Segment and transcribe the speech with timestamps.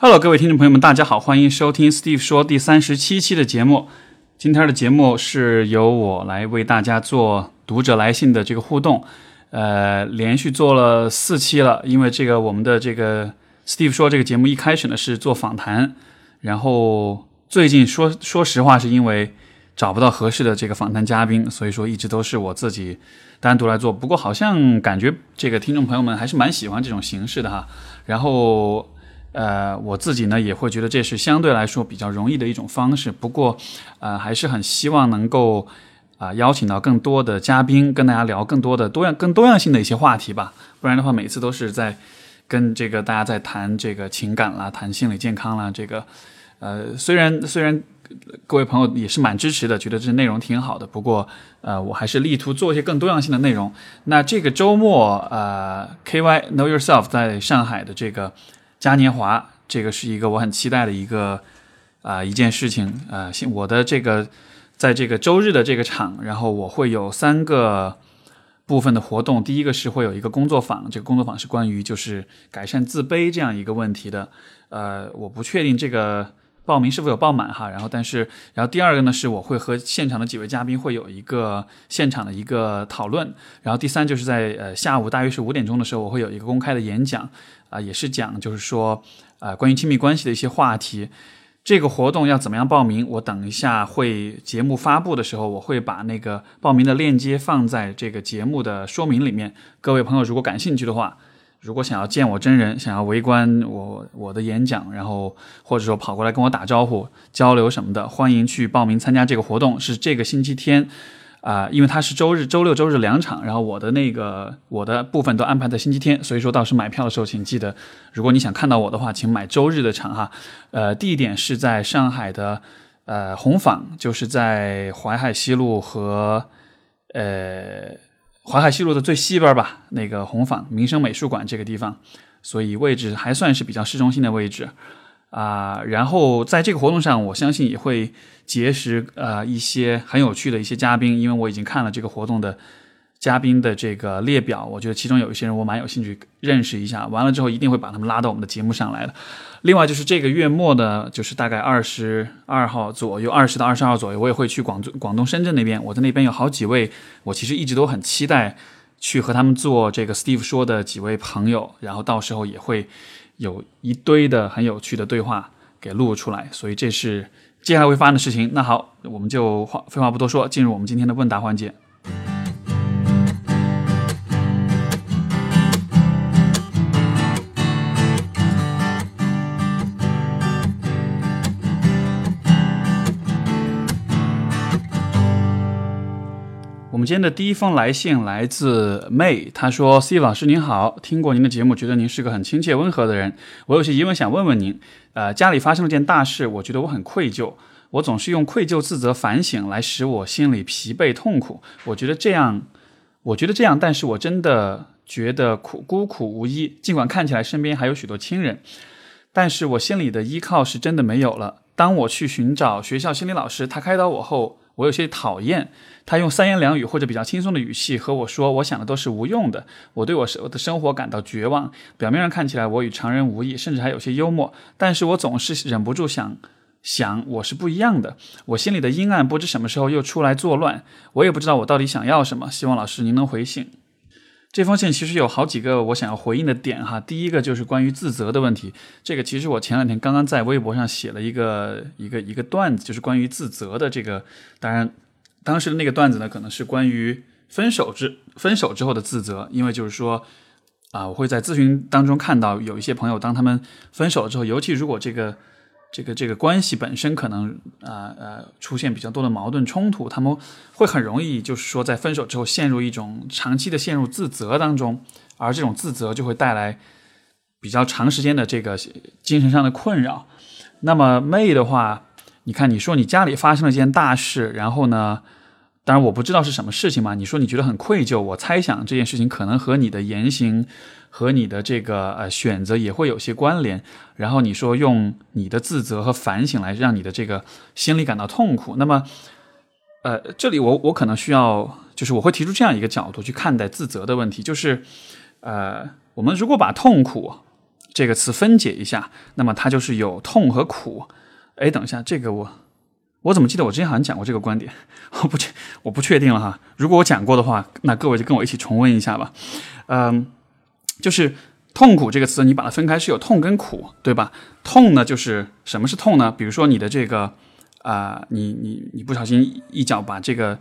[0.00, 3.88] Hello，各位听众朋友们，大家好，欢迎收听 Steve 说第三十七期的节目。
[4.36, 9.02] 今天的节目是由我来为大家做读者来信的这个互动，
[9.50, 11.82] 呃，连续做了四期了。
[11.84, 13.32] 因为这个我们的这个
[13.66, 15.96] Steve 说这个节目一开始呢是做访谈，
[16.42, 19.34] 然后最近说说实话是因为
[19.74, 22.98] 找不到合适的这个访谈嘉宾，所以说一直都是我自己
[23.40, 23.92] 单独来做。
[23.92, 27.66] 不过好像感觉这个听众朋友们还是蛮喜欢这种形式的哈。
[28.06, 28.88] 然后。
[29.38, 33.12] 呃，我自己呢也会觉得这是相对来说比较容易的一种方式。
[33.12, 33.56] 不过，
[34.00, 35.64] 呃，还是很希望能够
[36.18, 40.52] 啊邀请到更多的嘉宾，跟大家聊更多的多样、更多样性的一些话题吧。
[40.80, 41.96] 不然的话，每次都是在
[42.48, 45.70] 跟这个大家在谈这个情感啦、谈心理健康啦。
[45.70, 46.02] 这个，
[46.58, 47.80] 呃，虽然虽然
[48.48, 50.84] 各位朋友也是蛮支持的，觉得这内容挺好的。
[50.84, 51.28] 不过，
[51.60, 53.72] 呃，我还是力图做一些更多样性的内容。
[54.06, 58.32] 那这个周末，呃，KY Know Yourself 在上海的这个。
[58.80, 61.42] 嘉年华，这个是一个我很期待的一个
[62.02, 63.30] 啊一件事情啊。
[63.50, 64.28] 我的这个
[64.76, 67.98] 在这个周日的这个场，然后我会有三个
[68.66, 69.42] 部分的活动。
[69.42, 74.28] 第一个是会有一个工作坊，这个工作坊是关于就是改善自卑这样一个问题的。
[74.68, 77.70] 呃，我不确定这个报名是否有报满哈。
[77.70, 83.34] 然后，但是，然后第二个呢是我会和现场的几位嘉宾会有一个现场的一个讨论。
[83.62, 87.28] 然后第三就是在呃下午大约是五点钟的时候，我会有一个公开的演讲。
[87.70, 89.02] 啊，也是讲，就是说，
[89.40, 91.08] 呃，关于亲密关系的一些话题。
[91.64, 93.06] 这个活动要怎么样报名？
[93.06, 99.52] 我等一下会节目发布的时候，我会把那个报名的链接放在这个节目的说明里面。
[99.82, 101.18] 各位朋友，如果感兴趣的话，
[101.60, 109.78] 如果想要见我真人，想要围观我我的演讲，然后或者说跑过来跟我打招呼、交流什么的，欢迎去报名参加这个活动。
[109.78, 110.88] 是这个星期天。
[111.40, 117.74] 啊，因为它是周日、周六、周日两场，然后我的那个我的部分都安排在星期天，所以说到时买票的时候，请记得，
[118.12, 120.30] 如果你想看到我的话，请买周日的场哈。
[120.72, 122.60] 呃，地点是在上海的
[123.04, 126.44] 呃红坊，就是在淮海西路和
[127.14, 127.96] 呃
[128.44, 131.96] 淮海西路的最西边吧，那个红坊民生美术馆这个地方，
[132.42, 134.68] 所以位置还算是比较市中心的位置。
[135.30, 138.10] 啊，然后在这个活动上，我相信也会
[138.46, 142.56] 结识呃一些很有趣的一些嘉宾，因为我已经看了这个活动的
[143.18, 147.06] 嘉宾的这个列表，我觉得其中有一些人我蛮有兴趣认识一下。
[147.08, 149.12] 完了之后一定会把他们拉到我们的节目上来的。
[149.62, 155.84] 另外就是这个月末呢，就是大概二十二号左右，二十到二十号左右，我也会去广州、广东深圳那边。
[155.84, 156.90] 我在那边有好几位，
[157.24, 158.56] 我其实一直都很期待
[158.98, 162.88] 去和他们做这个 Steve 说的几位朋友，然后到时候也会。
[163.38, 165.50] 有一堆的很有趣的对话
[165.80, 167.28] 给录出来，所以这是
[167.62, 168.50] 接下来会发生的事情。
[168.52, 171.74] 那好，我们就话废话不多说，进入我们今天的问答环节。
[187.08, 193.34] 今天的第一封来信来自 May，他说：“C 老师您好，听过您的节目，觉得您是个很亲切温和的人。
[193.64, 194.78] 我有些疑问想问问您。
[195.14, 197.54] 呃，家里发生了件大事，我觉得我很愧疚，
[197.92, 201.62] 我总是用愧疚、自责、反省来使我心里疲惫痛苦。
[201.84, 202.60] 我觉得这样，
[203.22, 206.76] 我觉得这样，但是我真的觉得苦孤苦无依。
[206.82, 208.60] 尽管看起来身边还有许多亲人，
[209.32, 211.62] 但是我心里的依靠是真的没有了。
[211.74, 215.70] 当我去寻找学校心理老师，他开导我后。”我有些讨厌
[216.06, 219.66] 他用三言两语或者比较轻松的语气和我说，我想的都是无用的。
[219.94, 221.70] 我对我生我的生活感到绝望。
[221.96, 226.36] 表面上看起来我与常人无异，甚至还有些幽默，但是我总是忍不住想
[226.82, 228.16] 想我是不一样的。
[228.46, 230.84] 我心里的阴暗不知什么时候又出来作乱，
[231.14, 232.50] 我也不知道我到底想要什么。
[232.50, 233.70] 希望老师您能回信。
[234.50, 236.98] 这封信其实有好几个我想要回应的点哈。
[236.98, 238.72] 第一个就是关于自责的问题，
[239.04, 244.24] 这个其实我前两天刚刚在微博上写了一个一个一个段子，就是关于自责的这个。
[244.58, 244.90] 当然，
[245.44, 250.24] 当时的那个段子呢，可能是关于分手之分手之后的自责，因为就是说
[250.92, 253.60] 啊，我会在咨询当中看到有一些朋友，当他们
[253.92, 255.36] 分手了之后，尤其如果这个。
[255.90, 260.36] 这个这个关系本身可能啊呃出现比较多的矛盾冲突，他们
[260.74, 265.02] 会很容易就是说在分手之后陷入一种长期的陷入自责当中，
[265.38, 266.78] 而这种自责就会带来
[267.60, 268.78] 比较长时间的这个
[269.22, 270.26] 精神上的困扰。
[270.80, 272.04] 那么妹的话，
[272.44, 275.22] 你看你说你家里发生了件大事，然后呢，
[275.84, 280.66] 当然我不知道是什么事情嘛，你说你觉得很愧疚，我猜想这件事情可能和你的言行。
[281.10, 283.82] 和你的这个呃选择也会有些关联，
[284.16, 287.44] 然后你说用你的自责和反省来让你的这个
[287.74, 289.04] 心里感到痛苦，那么，
[290.02, 294.82] 呃，这里我我可能需要就是我会提出这样一个角度去看待自责的问题，就是，
[295.40, 297.34] 呃，我们如果把痛苦
[297.92, 301.08] 这个词分解一下，那么它就是有痛和苦。
[301.56, 302.52] 哎，等一下，这个我
[303.22, 304.72] 我怎么记得我之前好像讲过这个观点？
[305.22, 305.50] 我不确
[305.82, 306.60] 我不确定了哈。
[306.76, 309.32] 如果我讲过的话，那各位就跟我一起重温一下吧。
[309.86, 310.26] 嗯，
[311.00, 311.34] 就是
[311.74, 314.32] 痛苦这个词，你把它分开是有痛跟苦，对吧？
[314.64, 316.30] 痛呢，就是什么是痛呢？
[316.30, 317.32] 比如说你的这个
[317.82, 320.58] 啊，你你你不小心一脚把这个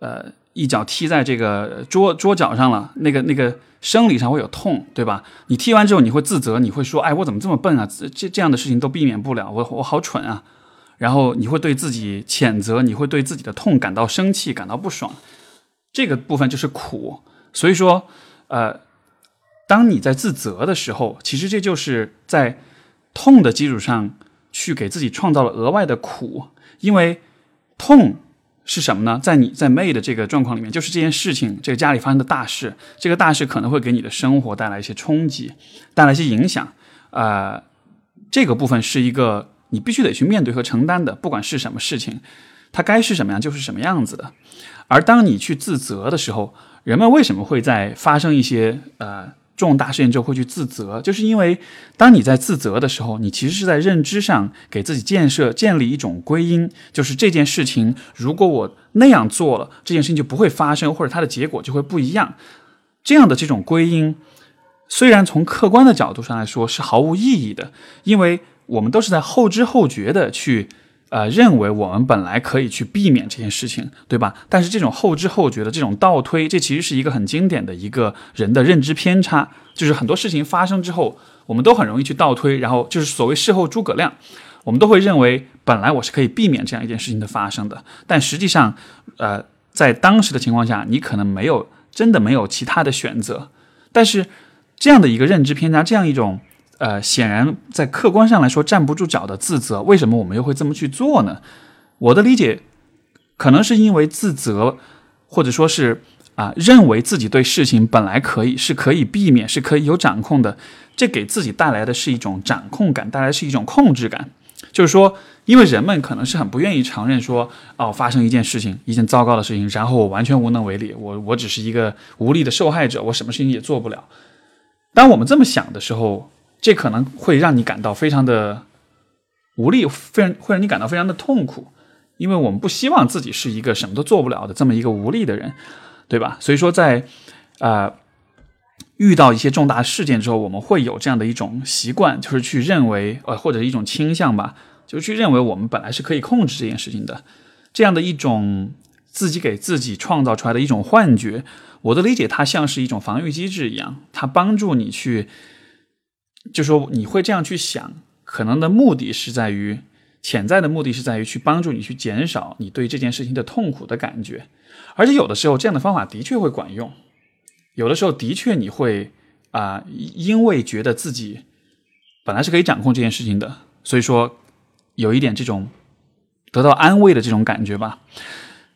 [0.00, 0.32] 呃。
[0.56, 5.22] 一脚踢在这个桌桌角上了，那个那个生理上会有痛，对吧？
[5.48, 7.86] 你踢完之后你会自责，你会说：“哎，我怎么这么笨啊？
[8.14, 10.42] 这这样的事情都避免不了，我我好蠢啊！”
[10.96, 15.14] 然后你会对自己谴责，你会对自己的痛感到生气，感到不爽。
[15.92, 17.20] 这个部分就是苦。
[17.52, 18.08] 所以说，
[18.48, 18.80] 呃，
[19.66, 22.58] 当你在自责的时候，其实这就是在
[23.12, 24.14] 痛的基础上
[24.52, 26.48] 去给自己创造了额外的苦，
[26.80, 27.20] 因为
[27.78, 28.16] 痛。
[28.68, 29.20] 是什么呢？
[29.22, 35.52] 在你在妹的这个状况里面，就是这件事情，这个家里发生的大事，这个大事可能会给你的生活带来一些冲击，
[35.94, 36.72] 带来一些影响。
[37.10, 37.62] 呃，
[38.28, 42.18] 这个部分是一个你必须得去面对和承担的，不管是什么事情，
[42.72, 44.32] 它该是什么样就是什么样子的。
[44.88, 46.52] 而当你去自责的时候，
[46.82, 49.32] 人们为什么会在发生一些呃？
[49.56, 51.58] 重大事件之后会去自责，就是因为
[51.96, 62.34] 当你在自责的时候，你其实是在认知上给自己建设、建立一种归因，就是这件事情如果我那样做了，这件事情就不会发生，或者它的结果就会不一样。
[63.02, 64.14] 这样的这种归因，
[64.88, 67.72] 虽然从客观的角度上来说是毫无意义的，
[68.04, 70.68] 因为我们都是在后知后觉的去。
[71.08, 74.34] 呃，认为我们本来可以去避免这件事情，对吧？
[74.48, 79.48] 但是这种后知后觉的这种倒推，这其实是一个很经典的一个人的认知偏差。
[79.72, 81.16] 就是很多事情发生之后，
[81.46, 84.12] 我们都很容易去倒推，然后就是所谓事后诸葛亮，
[84.64, 87.84] 我们都会认为本来我是可以避免这样一件事情的发生的。
[88.06, 88.74] 但实际上，
[89.18, 93.50] 呃，在当时的情况下，你可能没有真的没有其他的选择。
[93.92, 94.26] 但是
[94.76, 96.40] 这样的一个认知偏差，这样一种。
[96.78, 101.40] 呃，显然在客观上来说站不住脚的自责，为什么我们又会这么去做呢？
[101.98, 102.60] 我的理解
[103.36, 104.76] 可能是因为自责，
[105.26, 106.02] 或者说是
[106.34, 110.58] 啊，认为自己对事情本来可以是可以避免，是可以有掌控的，
[110.94, 114.28] 这给自己带来的是一种掌控感，带来是一种控制感。
[114.72, 115.14] 就是说，
[115.46, 124.04] 因为人们可能是很不愿意承认说，哦，发生一件事情，一件糟糕的事情，然后我完全无能为力，我我只是一个无力的受害者，我什么事情也做不了。
[124.92, 128.64] 当我们这么想的时候，这可能会让你感到非常的
[129.56, 131.68] 无力，非常会让你感到非常的痛苦，
[132.16, 135.52] 因为我们不希望自己是一个什么都做不了的这么一个无力的人，
[136.08, 136.36] 对吧？
[136.40, 137.04] 所以说，在
[137.60, 137.94] 啊
[138.96, 144.54] 遇到一些重大事件之后，我们会有这样的一种习惯，就是去认为，呃，或者一种倾向吧，
[144.86, 147.22] 就去认为我们本来是可以控制这件事情的，
[147.72, 148.72] 这样的一种
[149.06, 151.44] 自己给自己创造出来的一种幻觉。
[151.82, 155.28] 我的理解，它像是一种防御机制一样，它帮助你去。
[156.52, 157.92] 就说你会这样去想，
[158.24, 159.80] 可能的目的是在于
[160.22, 164.46] 潜在的目的是在于去帮助你去减少你对这件事情的痛苦的感觉，
[164.94, 166.92] 而且有的时候这样的方法的确会管用，
[167.74, 169.12] 有的时候的确你会
[169.52, 171.42] 啊，因为觉得自己
[172.24, 174.38] 本来是可以掌控这件事情的，所以说
[174.96, 175.68] 有一点这种
[176.50, 178.00] 得到安慰的这种感觉吧。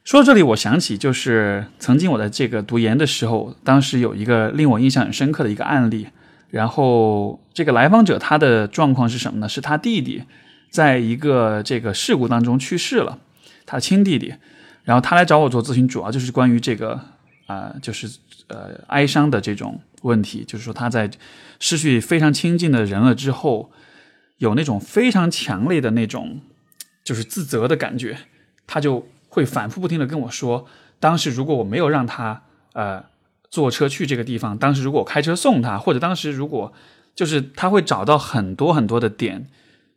[0.05, 6.09] 说到这里，我想起就是曾经我在这个读研的时候，当时有一个令我印象很深刻的一个案例。
[6.51, 9.49] 然后这个来访者他的状况是什么呢？
[9.49, 10.25] 是他弟弟
[10.69, 13.19] 在一个这个事故当中去世了，
[13.65, 14.35] 他亲弟弟。
[14.83, 16.99] 然后他来找我做咨询，主要就是关于这个
[17.47, 18.09] 啊，就是
[18.49, 21.09] 呃哀伤的这种问题，就是说他在
[21.61, 23.71] 失去非常亲近的人了之后，
[24.39, 26.41] 有那种非常强烈的那种
[27.05, 28.17] 就是自责的感觉，
[28.67, 30.67] 他就会反复不停的跟我说，
[30.99, 32.43] 当时如果我没有让他
[32.73, 33.05] 呃。
[33.51, 36.73] 坐车去这个地方，当时如果我开车送他，或者当时如果
[37.15, 39.49] 就是他会找到很多很多的点，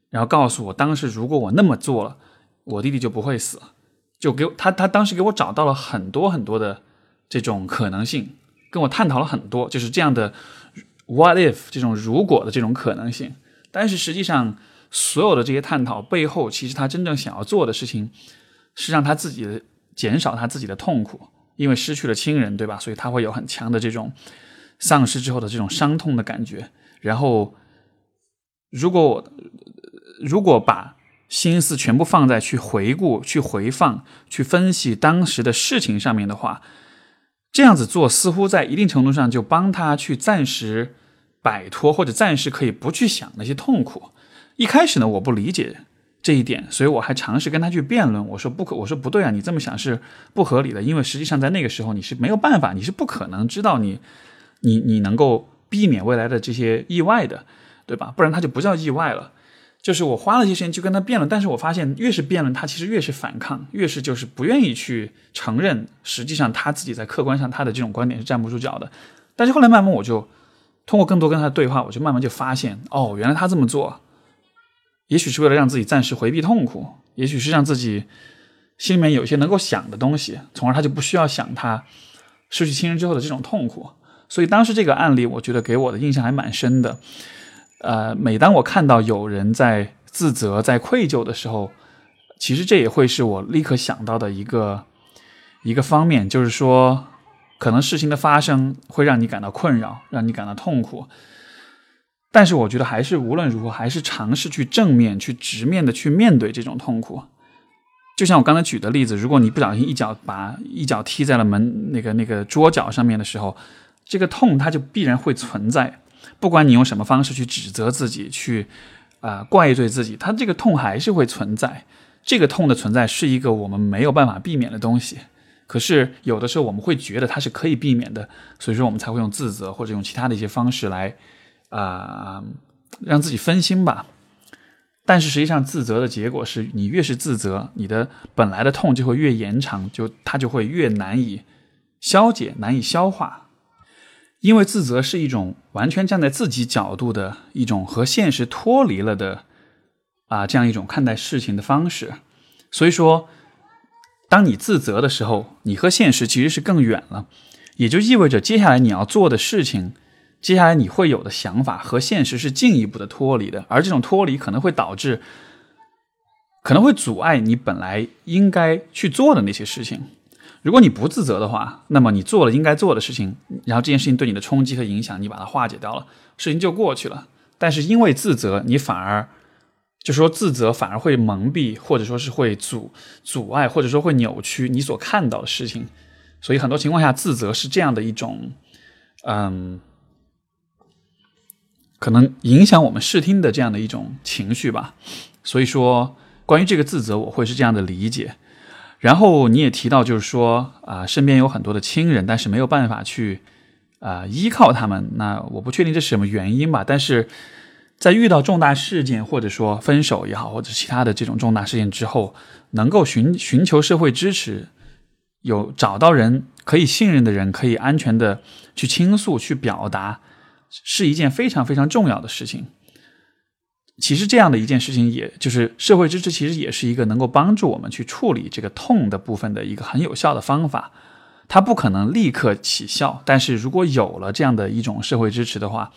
[0.09, 2.17] 然后告诉我，当时如果我那么做了，
[2.63, 3.61] 我弟弟就不会死，
[4.19, 6.81] 就给他他当时给我找到了很多很多的
[7.29, 8.35] 这种可能性，
[8.71, 10.33] 跟我探讨了很多，就是这样的
[11.05, 13.35] what if 这种如果的这种可能性。
[13.71, 14.57] 但是实际上，
[14.89, 18.11] 所有的这些探讨背后，其实他真正想要做的事情，
[18.75, 19.61] 是让他自己
[19.95, 21.27] 减少他自己的痛苦。
[21.55, 22.77] 因为失去了亲人，对吧？
[22.79, 24.11] 所以他会有很强的这种
[24.79, 26.69] 丧失之后的这种伤痛的感觉。
[26.99, 27.55] 然后，
[28.69, 29.33] 如果我
[30.19, 30.95] 如果把
[31.29, 36.61] 心思全部放在去回顾、去回放、去分析当时的事情上面的话，
[37.51, 40.95] 这样子做似乎在一定程度上就帮他去暂时
[41.41, 44.11] 摆脱，或者暂时可以不去想那些痛苦。
[44.55, 45.81] 一开始呢，我不理解。
[46.23, 48.27] 这一点，所以我还尝试跟他去辩论。
[48.29, 49.99] 我说不可，我说不对啊，你这么想是
[50.33, 50.81] 不合理的。
[50.81, 53.99] 因为实际上在那个时候你是没有办法，你是不可能知道你，
[54.61, 57.45] 你你能够避免未来的这些意外的。
[57.85, 58.13] 对吧？
[58.15, 59.33] 不然它就不叫意外了。
[59.81, 68.89] 就是我花了一些时间去跟他辩论，但是我发现越是辩论，他其实越是反抗，越是就是不愿意去承认，实际上他自己在客观上他的这种观点是站不住脚的。
[69.35, 70.25] 但是后来慢慢我就
[70.85, 73.99] 通过更多跟他的对话，我就慢慢就发现，哦，原来他这么做，
[75.07, 78.05] 也许是为了让自己暂时回避痛苦，也许是让自己
[78.77, 81.83] 心里面有一些能够想的东西，从而他就不需要想他
[82.49, 83.89] 失去亲人之后的这种痛苦。
[84.29, 86.97] 所以当时这个案例，我觉得给我的印象还蛮深的。
[87.81, 91.71] 呃，每当我看到有人在自责、在愧疚的时候，
[92.39, 94.85] 其实这也会是我立刻想到的一个
[95.63, 97.05] 一个方面，就是说，
[97.59, 101.07] 可能事情的发生会让你感到困扰，让你感到痛苦。
[102.35, 107.21] 但是，我觉得还是无论如何，还是尝试去正面、去直面的去面对这种痛苦。
[108.17, 113.55] 就像我刚才举的例子，如果你不小心一脚把一脚踢在了门那个那个桌角上面的时候，
[114.03, 115.99] 这个痛它就必然会存在。
[116.39, 118.65] 不管你用什么方式去指责自己，去
[119.19, 121.85] 啊怪罪自己，它这个痛还是会存在。
[122.23, 125.19] 这个痛的存在是一个我们没有办法避免的东西。
[125.67, 131.15] 可是有的时候我们会觉得它是可以避免的，所以说我们才会用自责或者用其他的一些方式来
[131.73, 132.43] 啊
[133.01, 134.05] 让自己分心吧。
[135.05, 141.41] 但是实际上自责的结果是你越是自责，你的本来的痛就会越延长，就它就会越难以
[141.99, 143.49] 消解、难以消化。
[144.39, 149.43] 因为自责是一种完全站在自己角度的一种和现实脱离了的
[150.27, 152.13] 啊，这样一种看待事情的方式。
[152.71, 153.29] 所以说，
[154.29, 157.27] 当你自责的时候，你和现实其实是更远了，
[157.75, 159.93] 也就意味着接下来你要做的事情，
[160.43, 165.21] 接下来你会有的想法和现实是进一步的脱离的，而这种脱离可能会导致，
[166.61, 170.03] 可能会阻碍你本来应该去做的那些事情。
[170.61, 176.05] 如果你不自责的话，那么你做了应该做的事情，然后这件事情对你的冲击和影响，你把它化解掉了，
[176.37, 177.27] 事情就过去了。
[177.57, 179.29] 但是因为自责，你反而
[180.01, 182.91] 就是说自责反而会蒙蔽，或者说是会阻
[183.23, 185.87] 阻碍，或者说会扭曲你所看到的事情。
[186.41, 188.51] 所以很多情况下，自责是这样的一种，
[189.25, 189.79] 嗯，
[192.03, 194.93] 可能影响我们视听的这样的一种情绪吧。
[195.41, 198.35] 所以说，关于这个自责，我会是这样的理解。
[198.99, 203.39] 然后你也提到，就是说啊，身边有很多的亲人，但是没有办法去
[203.99, 205.11] 啊依靠他们。
[205.15, 206.83] 那我不确定这是什么原因吧。
[206.85, 207.29] 但是
[207.97, 212.35] 在遇到重大事件，或者说分手也好，或者其他的这种重大事件之后，
[212.71, 214.67] 能够寻寻求社会支持，
[215.43, 218.41] 有找到人可以信任的人，可以安全的
[218.75, 220.19] 去倾诉、去表达，
[220.83, 222.67] 是一件非常非常重要的事情。
[223.99, 230.91] 其实这样的一件事情，也就是社会支持，其实也是一个能够帮助我们去处理这个痛的部分的一个很有效的方法。
[231.47, 235.91] 它不可能立刻起效，但是如果有了这样的一种社会支持的话，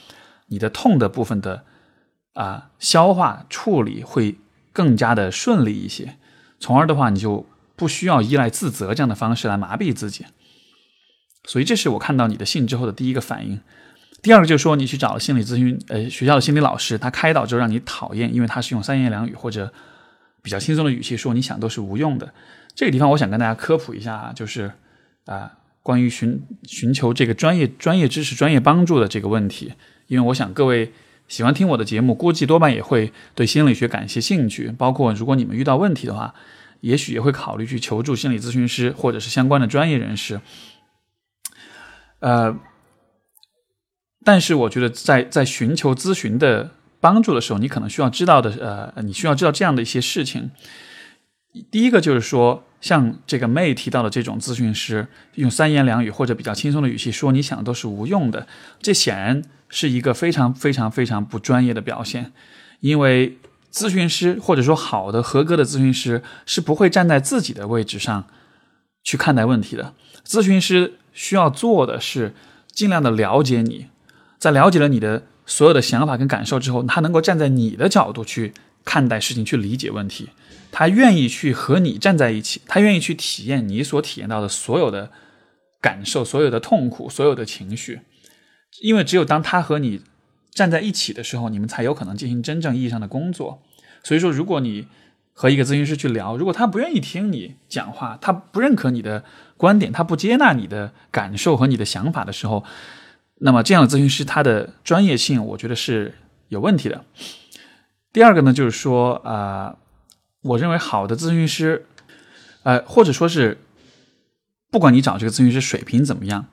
[0.48, 1.64] 你的痛的部分的
[2.34, 4.36] 啊消化处理会
[4.74, 6.16] 更加的顺利一些，
[6.60, 10.26] 从而的话，你就不需要依赖自责这样的方式来麻痹自己。
[11.44, 13.60] 所以，这是我看到你的信之后的第一个反应。
[14.26, 19.72] 第二个就是说，你去找心理咨询，呃，学校的心理老师，他开导之后让你讨厌，因为他是用三言两语或者
[20.42, 22.34] 比较轻松的语气说，你想都是无用的。
[22.74, 24.72] 这个地方我想跟大家科普一下，就是
[25.26, 29.74] 啊，关于寻寻求这个专业专业知识、专业帮助的这个问题，
[30.08, 30.92] 因为我想各位
[31.28, 36.34] 喜欢听我的节目，估计多半也会对心理学感些兴趣，包括如果你们遇到问题的话，
[36.80, 40.40] 也许也会考虑去求助心理咨询师或者是相关的专业人士，
[42.18, 42.58] 呃。
[44.26, 48.50] 但是我觉得，在在寻求咨询的帮助的时候，你可能需要知道的，
[48.96, 50.50] 呃，你需要知道这样的一些事情。
[51.70, 55.06] 第一个就是说，像这个 May 提到的这种咨询师，
[55.36, 58.48] 用三言两语或者比较轻松的语气说你想的都是无用的，
[58.82, 62.32] 这显然是一个非常非常非常不专业的表现。
[62.80, 63.38] 因为
[63.72, 68.24] 咨询师或者说好的合格的咨询师是不会站在自己的位置上
[69.04, 69.94] 去看待问题的。
[70.26, 72.34] 咨询师需要做的是
[72.72, 73.86] 尽量的了解你。
[74.38, 78.52] 在了解了你的所有的想法跟感受之后，他能够站在你的角度去
[78.84, 80.28] 看待事情，去理解问题。
[80.72, 85.10] 他愿意去和你站在一起，他愿意去体验你所体验到的所有的
[85.80, 88.00] 感受、所有的痛苦、所有的情绪。
[88.82, 90.02] 因为只有当他和你
[90.50, 93.62] 站在一起的时候，你们才有可能进行真正意义上的工作。
[94.02, 94.86] 所以说，如果你
[95.32, 99.24] 和一个咨询师去聊，如果他不愿意听你讲话，他不认可你的
[99.56, 102.64] 观点，他不接纳你的感受和你的想法的时候，
[103.38, 106.14] 那么这样的咨询师，他的专业性，我觉得是
[106.48, 107.04] 有问题的。
[108.12, 109.76] 第二个呢，就是说啊，
[110.42, 111.86] 我认为好的咨询师，
[112.62, 113.58] 呃，或者说是，
[114.70, 116.46] 不管你找这个咨询师水平怎么样，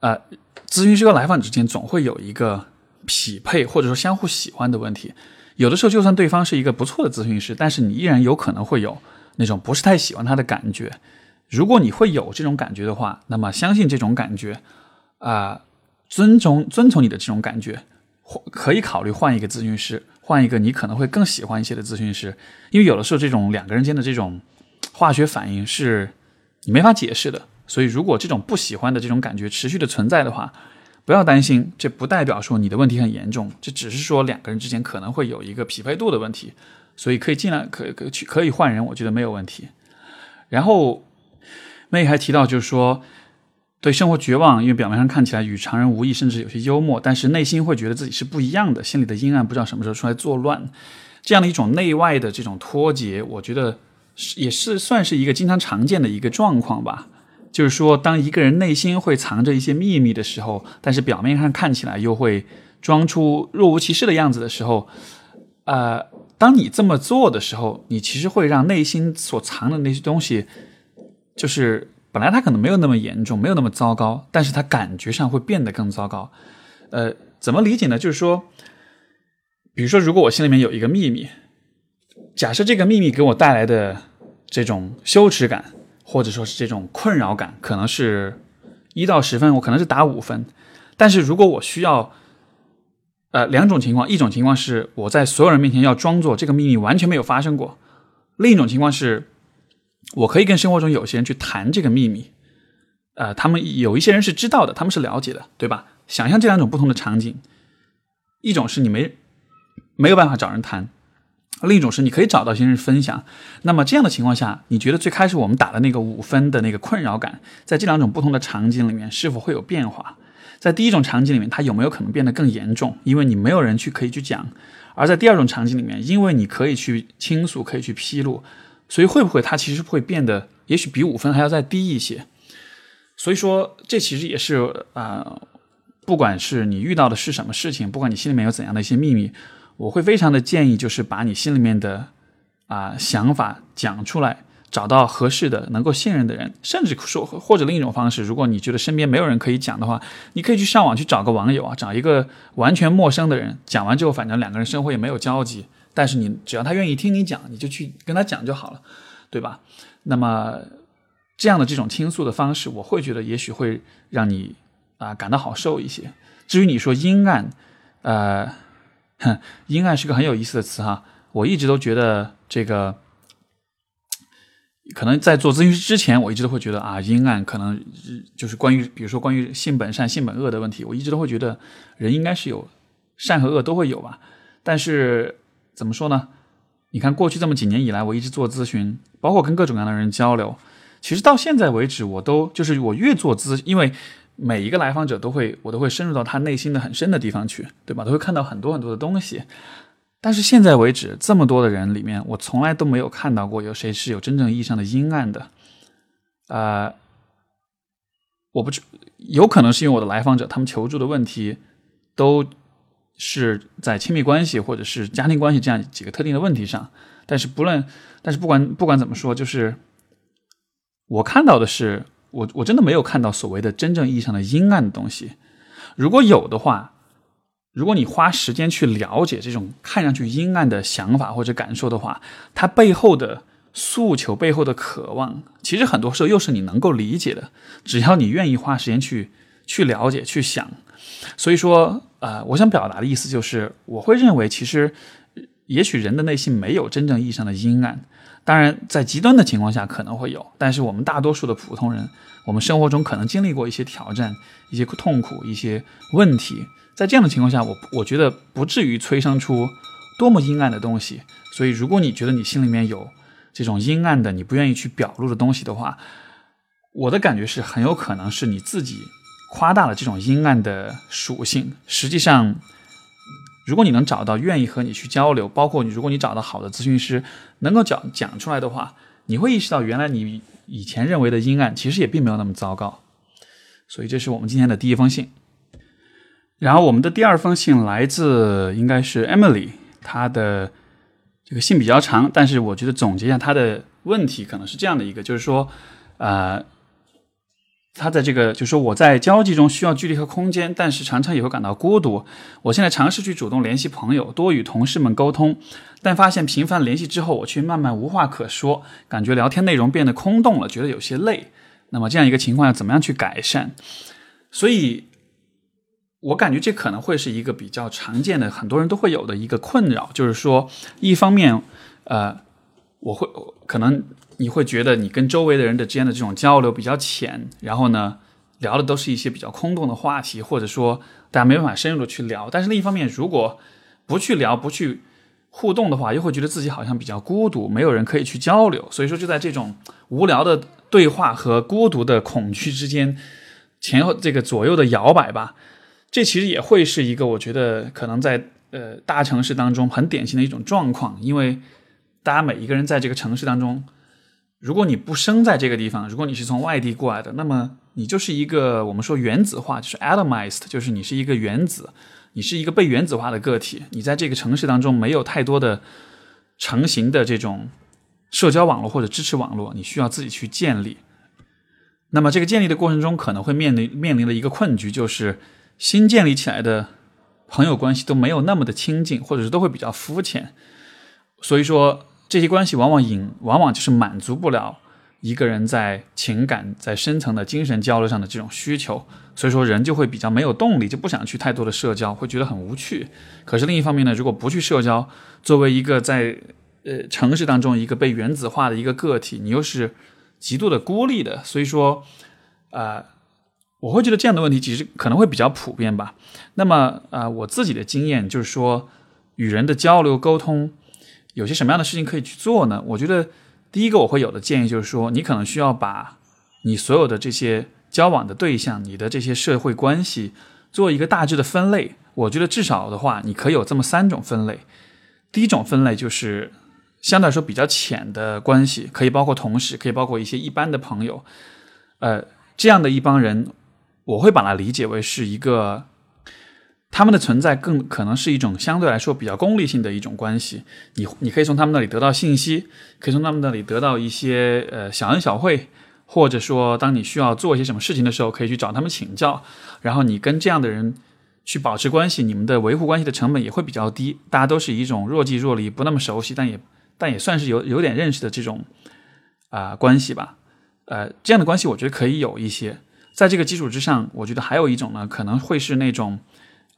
[0.00, 0.20] 呃，
[0.68, 2.66] 咨询师和来访之间总会有一个
[3.06, 5.14] 匹配或者说相互喜欢的问题。
[5.56, 8.98] 有的时候，就算对方是一个不错的咨询师，但是你依然有可能会有
[9.36, 11.00] 那种不是太喜欢他的感觉。
[11.48, 14.60] 如果你会有这种感觉的话，那么相信这种感觉，
[15.18, 15.62] 啊，
[16.10, 17.84] 尊重遵从你的这种感觉，
[18.50, 22.36] 可以考虑换一个咨询师，换一个你可能会更喜欢一些的咨询师。
[22.70, 24.40] 因为有的时候，这种两个人间的这种
[24.92, 26.10] 化学反应是
[26.64, 27.46] 你没法解释的。
[27.68, 30.52] 所以，如果这种不喜欢的这种感觉持续的存在的话，
[31.04, 36.52] 不要担心，这不代表说你的问题很严重，这只是说两个人之间可能会有一个匹配度的问题，
[36.96, 39.68] 所以可以尽量可可去可以换人，我觉得没有问题。
[40.48, 41.04] 然后。
[41.92, 43.02] 妹还提到，就是说
[43.80, 50.70] 对生活绝望，因为表面上看起来与常人无异，甚至有些幽默，但是内心会觉得自己是不一样的，心里的阴暗不知道什么时候出来作乱，
[51.22, 53.78] 这样的一种内外的这种脱节，我觉得
[54.14, 57.08] 是也是算是一个经常常见的一个状况吧。
[57.50, 62.44] 就是说，当一个人内心会藏着一些秘密的时候，但是表面上看起来又会
[62.82, 64.86] 装出若无其事的样子的时候，
[65.64, 66.04] 呃，
[66.36, 70.44] 当你这么做的时候，你其实会让内心所藏的那些东西。
[71.36, 76.32] 就是本来他可能没有那么严重，没有那么糟糕，但是他感觉上会变得更糟糕。
[76.90, 77.98] 呃，怎么理解呢？
[77.98, 78.42] 就是说，
[79.74, 81.28] 比如说，如果我心里面有一个秘密，
[82.34, 84.02] 假设这个秘密给我带来的
[84.46, 88.40] 这种羞耻感，或者说是这种困扰感，可能是
[88.94, 90.44] 一到十分，我可能是打五分。
[90.96, 92.12] 但是如果我需要，
[93.30, 97.78] 呃，两种情况，一种情况是我在所有人面前要装作这个秘密完全没有发生过，
[98.36, 99.28] 另一种情况是。
[100.14, 102.30] 我可以跟生活中有些人去谈这个秘密，
[103.14, 105.86] 呃，他们有一些人是知道的，他们是了解的，对吧？
[106.08, 107.40] 想象这两种不同的场景，
[108.40, 109.14] 一种是你没
[109.94, 110.88] 没有办法找人谈，
[111.62, 113.24] 另一种是你可以找到些人分享。
[113.62, 120.16] 那么这样的情况下，你觉得最开始我们打的那个五分的那个困扰感，在这两种不同的场景里面是否会有变化？
[120.58, 122.98] 在第一种场景里面，它有没有可能变得更严重？
[123.04, 124.46] 因为你没有人去可以去讲；
[124.94, 128.42] 而在第二种场景里面，因为你可以去倾诉，可以去披露。
[128.90, 132.26] 所以会不会它其实会变得，也许比五分还要再低一些？
[133.16, 135.40] 所以说，这其实也是啊，
[136.04, 139.30] 不管是你遇到的是什么事情，不管你心里面有怎样的一些秘密，
[139.76, 142.08] 我会非常的建议，就是把你心里面的
[142.66, 150.00] 啊想法讲出来，找到合适的、能够信任的人，甚至说或者另一种方式，如果你觉得身边没有人可以讲的话，
[150.32, 155.66] 你可以去上网去找个网友啊，找一个完全陌生的人，讲完之后，反正两个人生活也没有交集。
[155.92, 158.80] 但是你只要他愿意听你讲，你就去跟他讲就好了，
[159.28, 159.60] 对吧？
[160.04, 160.60] 那么
[161.36, 164.54] 这样的这种倾诉的方式，我会觉得也许会让你
[164.98, 166.12] 啊感到好受一些。
[166.46, 167.50] 至于你说阴暗，
[168.02, 168.54] 呃，
[169.66, 171.04] 阴暗是个很有意思的词哈。
[171.32, 172.98] 我一直都觉得这个，
[174.94, 177.84] 可能在做咨询师之前，我一直都会觉得啊，阴暗可能
[178.36, 181.58] 就是关于，比如说关于性本善、性本恶的问题，我一直都会觉得
[181.96, 182.68] 人应该是有
[183.16, 184.20] 善和恶都会有吧，
[184.62, 185.36] 但是。
[185.80, 186.28] 怎么说呢？
[186.90, 190.54] 你看，过去这么几年以来，我一直做咨询，包括跟各种各样的人交流。
[191.00, 193.90] 其实到现在为止，我都就是我越做咨，因为
[194.36, 198.04] 每一个来访者都会，我都会深入到他内心的很深的地方去，对吧？
[198.04, 199.44] 都会看到很多很多的东西。
[200.20, 205.48] 但是现在为止，这么多的人里面，我从来都没有看到过有谁是有真正意义上的阴暗的。
[206.48, 206.92] 呃，
[208.52, 208.82] 我不知，
[209.16, 211.56] 有可能是因为我的来访者他们求助的问题
[212.14, 212.44] 都。
[213.22, 216.88] 是在亲密关系或者是家庭关系这样几个特定的问题上，
[217.26, 217.84] 但是不论，
[218.22, 219.76] 但是不管不管怎么说，就是
[221.06, 225.32] 我看到的是，我我真的没有看到所谓的真正意义上的阴暗的东西。
[225.96, 226.94] 如果有的话，
[227.74, 232.22] 如果你花时间去了解这种看上去阴暗的想法或者感受的话，
[232.54, 233.42] 它背后的
[233.74, 237.50] 诉求、背后的渴望，其实很多时候又是你能够理解的。
[237.84, 239.30] 只要你愿意花时间去
[239.66, 240.70] 去了解、去想。
[241.36, 244.94] 所以说，呃，我想表达的意思就是，我会认为，其实，
[245.66, 248.04] 也许人的内心没有真正意义上的阴暗。
[248.42, 252.08] 当然，在极端的情况下可能会有，但是我们大多数的普通人，
[252.46, 254.34] 我们生活中可能经历过一些挑战、
[254.70, 255.84] 一些痛苦、一些
[256.14, 259.68] 问题，在这样的情况下，我我觉得不至于催生出
[260.18, 261.22] 多么阴暗的东西。
[261.54, 263.08] 所以，如果你觉得你心里面有
[263.52, 265.98] 这种阴暗的、你不愿意去表露的东西的话，
[266.92, 268.96] 我的感觉是很有可能是你自己。
[269.50, 271.72] 夸大了这种阴暗的属性。
[271.86, 272.54] 实际上，
[273.66, 277.22] 如果你能找到愿意和你去交流，包括你，如果你找到好的咨询师，
[277.58, 278.94] 能够讲讲出来的话，
[279.26, 283.02] 你会意识到原来你以前认为的阴暗，其实也并没有那么糟糕。
[283.88, 285.30] 所以，这是我们今天的第一封信。
[286.58, 290.70] 然后，我们的第二封信来自应该是 Emily，她的
[291.44, 295.68] 这个信比较长，但是我觉得总结一下她的问题，可能是这样的一个，就是说，
[296.18, 296.64] 呃。
[297.92, 302.24] 他在这个就是说我在交际中需要距离和空间，但是常常也会感到孤独。
[302.62, 305.56] 我现在尝试去主动联系朋友，多与同事们沟通，
[306.00, 311.50] 但发现频繁联系之后，我却慢慢无话可说，感觉聊天内容变得空洞了，觉得有些累。
[311.90, 313.72] 那么这样一个情况要怎么样去改善？
[314.52, 315.08] 所以，
[316.20, 321.60] 我感觉这可能会是一个比较常见的，很多人都会有的一个困扰，就是说，一方面，
[322.04, 322.38] 呃，
[323.00, 323.28] 我会
[323.66, 324.04] 可能。
[324.40, 328.16] 你会觉得你跟周围的人的之间的这种交流比较浅，然后呢，
[328.58, 330.98] 聊的都是一些比较空洞的话题，或者说
[331.30, 332.48] 大家没办法深入的去聊。
[332.50, 333.58] 但是另一方面，如果
[334.06, 335.02] 不去聊、不去
[335.50, 338.88] 互动的话，又会觉得自己好像比较孤独，没有人可以去交流。
[338.90, 339.76] 所以说，就在这种
[340.08, 343.18] 无聊的对话和孤独的恐惧之间
[343.78, 345.54] 前后这个左右的摇摆吧。
[346.10, 351.58] 这其实也会是一个我觉得可能在呃大城市当中很典型的一种状况，因为
[352.22, 353.84] 大家每一个人在这个城市当中。
[354.60, 361.88] 如果你不生在这个地方，如果你是从外地过来的，那么你就是一个我们说原子化，就是 atomized，就是你是一个原子，
[362.34, 363.84] 你是一个被原子化的个体。
[363.92, 365.80] 你在这个城市当中没有太多的
[366.58, 367.70] 成型的这种
[368.30, 370.98] 社交网络或者支持网络，你需要自己去建立。
[372.10, 375.40] 那么这个建立的过程中，可能会面临面临的一个困局，就是
[375.78, 376.88] 新建立起来的
[377.48, 380.52] 朋友关系都没有那么的亲近，或者是都会比较肤浅。
[381.40, 382.04] 所以说。
[382.30, 384.78] 这些关系往往引，往往就是满足不了
[385.20, 393.08] 一个人在情感、在深层的精神交流上的这种需求，所以说人就会比较没有动力，就不想去太多的社交，会觉得很无趣。
[393.44, 395.08] 可是另一方面呢，如果不去社交，
[395.42, 396.38] 作为一个在
[396.84, 399.92] 呃城市当中一个被原子化的一个个体，你又是
[400.38, 402.04] 极度的孤立的，所以说，
[402.70, 403.06] 啊，
[403.80, 406.14] 我会觉得这样的问题其实可能会比较普遍吧。
[406.54, 408.88] 那么啊，我自己的经验就是说，
[409.34, 410.70] 与人的交流沟通。
[411.34, 412.82] 有些什么样的事情可以去做呢？
[412.86, 413.28] 我觉得
[413.70, 416.18] 第一个我会有的建议就是说，你可能需要把
[416.62, 420.32] 你所有的这些交往的对象、你的这些社会关系
[420.72, 421.94] 做一个大致的分类。
[422.14, 424.60] 我觉得至少的话，你可以有这么三种分类。
[425.30, 426.52] 第一种分类就是
[427.00, 431.24] 相对来说比较浅的关系，可以包括同事，可以包括一些一般的朋友。
[432.00, 432.24] 呃，
[432.56, 433.46] 这样的一帮人，
[434.04, 435.84] 我会把它理解为是一个。
[436.92, 440.64] 他们的存在更可能是一种相对来说比较功利性的一种关系。
[440.96, 442.66] 你你可以从他们那里得到信息，
[442.98, 445.68] 可以从他们那里得到一些呃小恩小惠，
[446.04, 449.42] 或者说当你需要做一些什么事情的时候，可以去找他们请教。
[449.80, 450.94] 然后你跟这样的人
[451.44, 454.18] 去保持关系，你们的维护关系的成本也会比较低。
[454.28, 456.58] 大家都是一种若即若离、不那么熟悉，但也
[456.98, 458.64] 但也算是有有点认识的这种
[459.50, 460.36] 啊关系吧。
[460.86, 462.78] 呃，这样的关系我觉得可以有一些。
[463.14, 466.18] 在这个基础之上，我觉得还有一种呢，可能会是那种。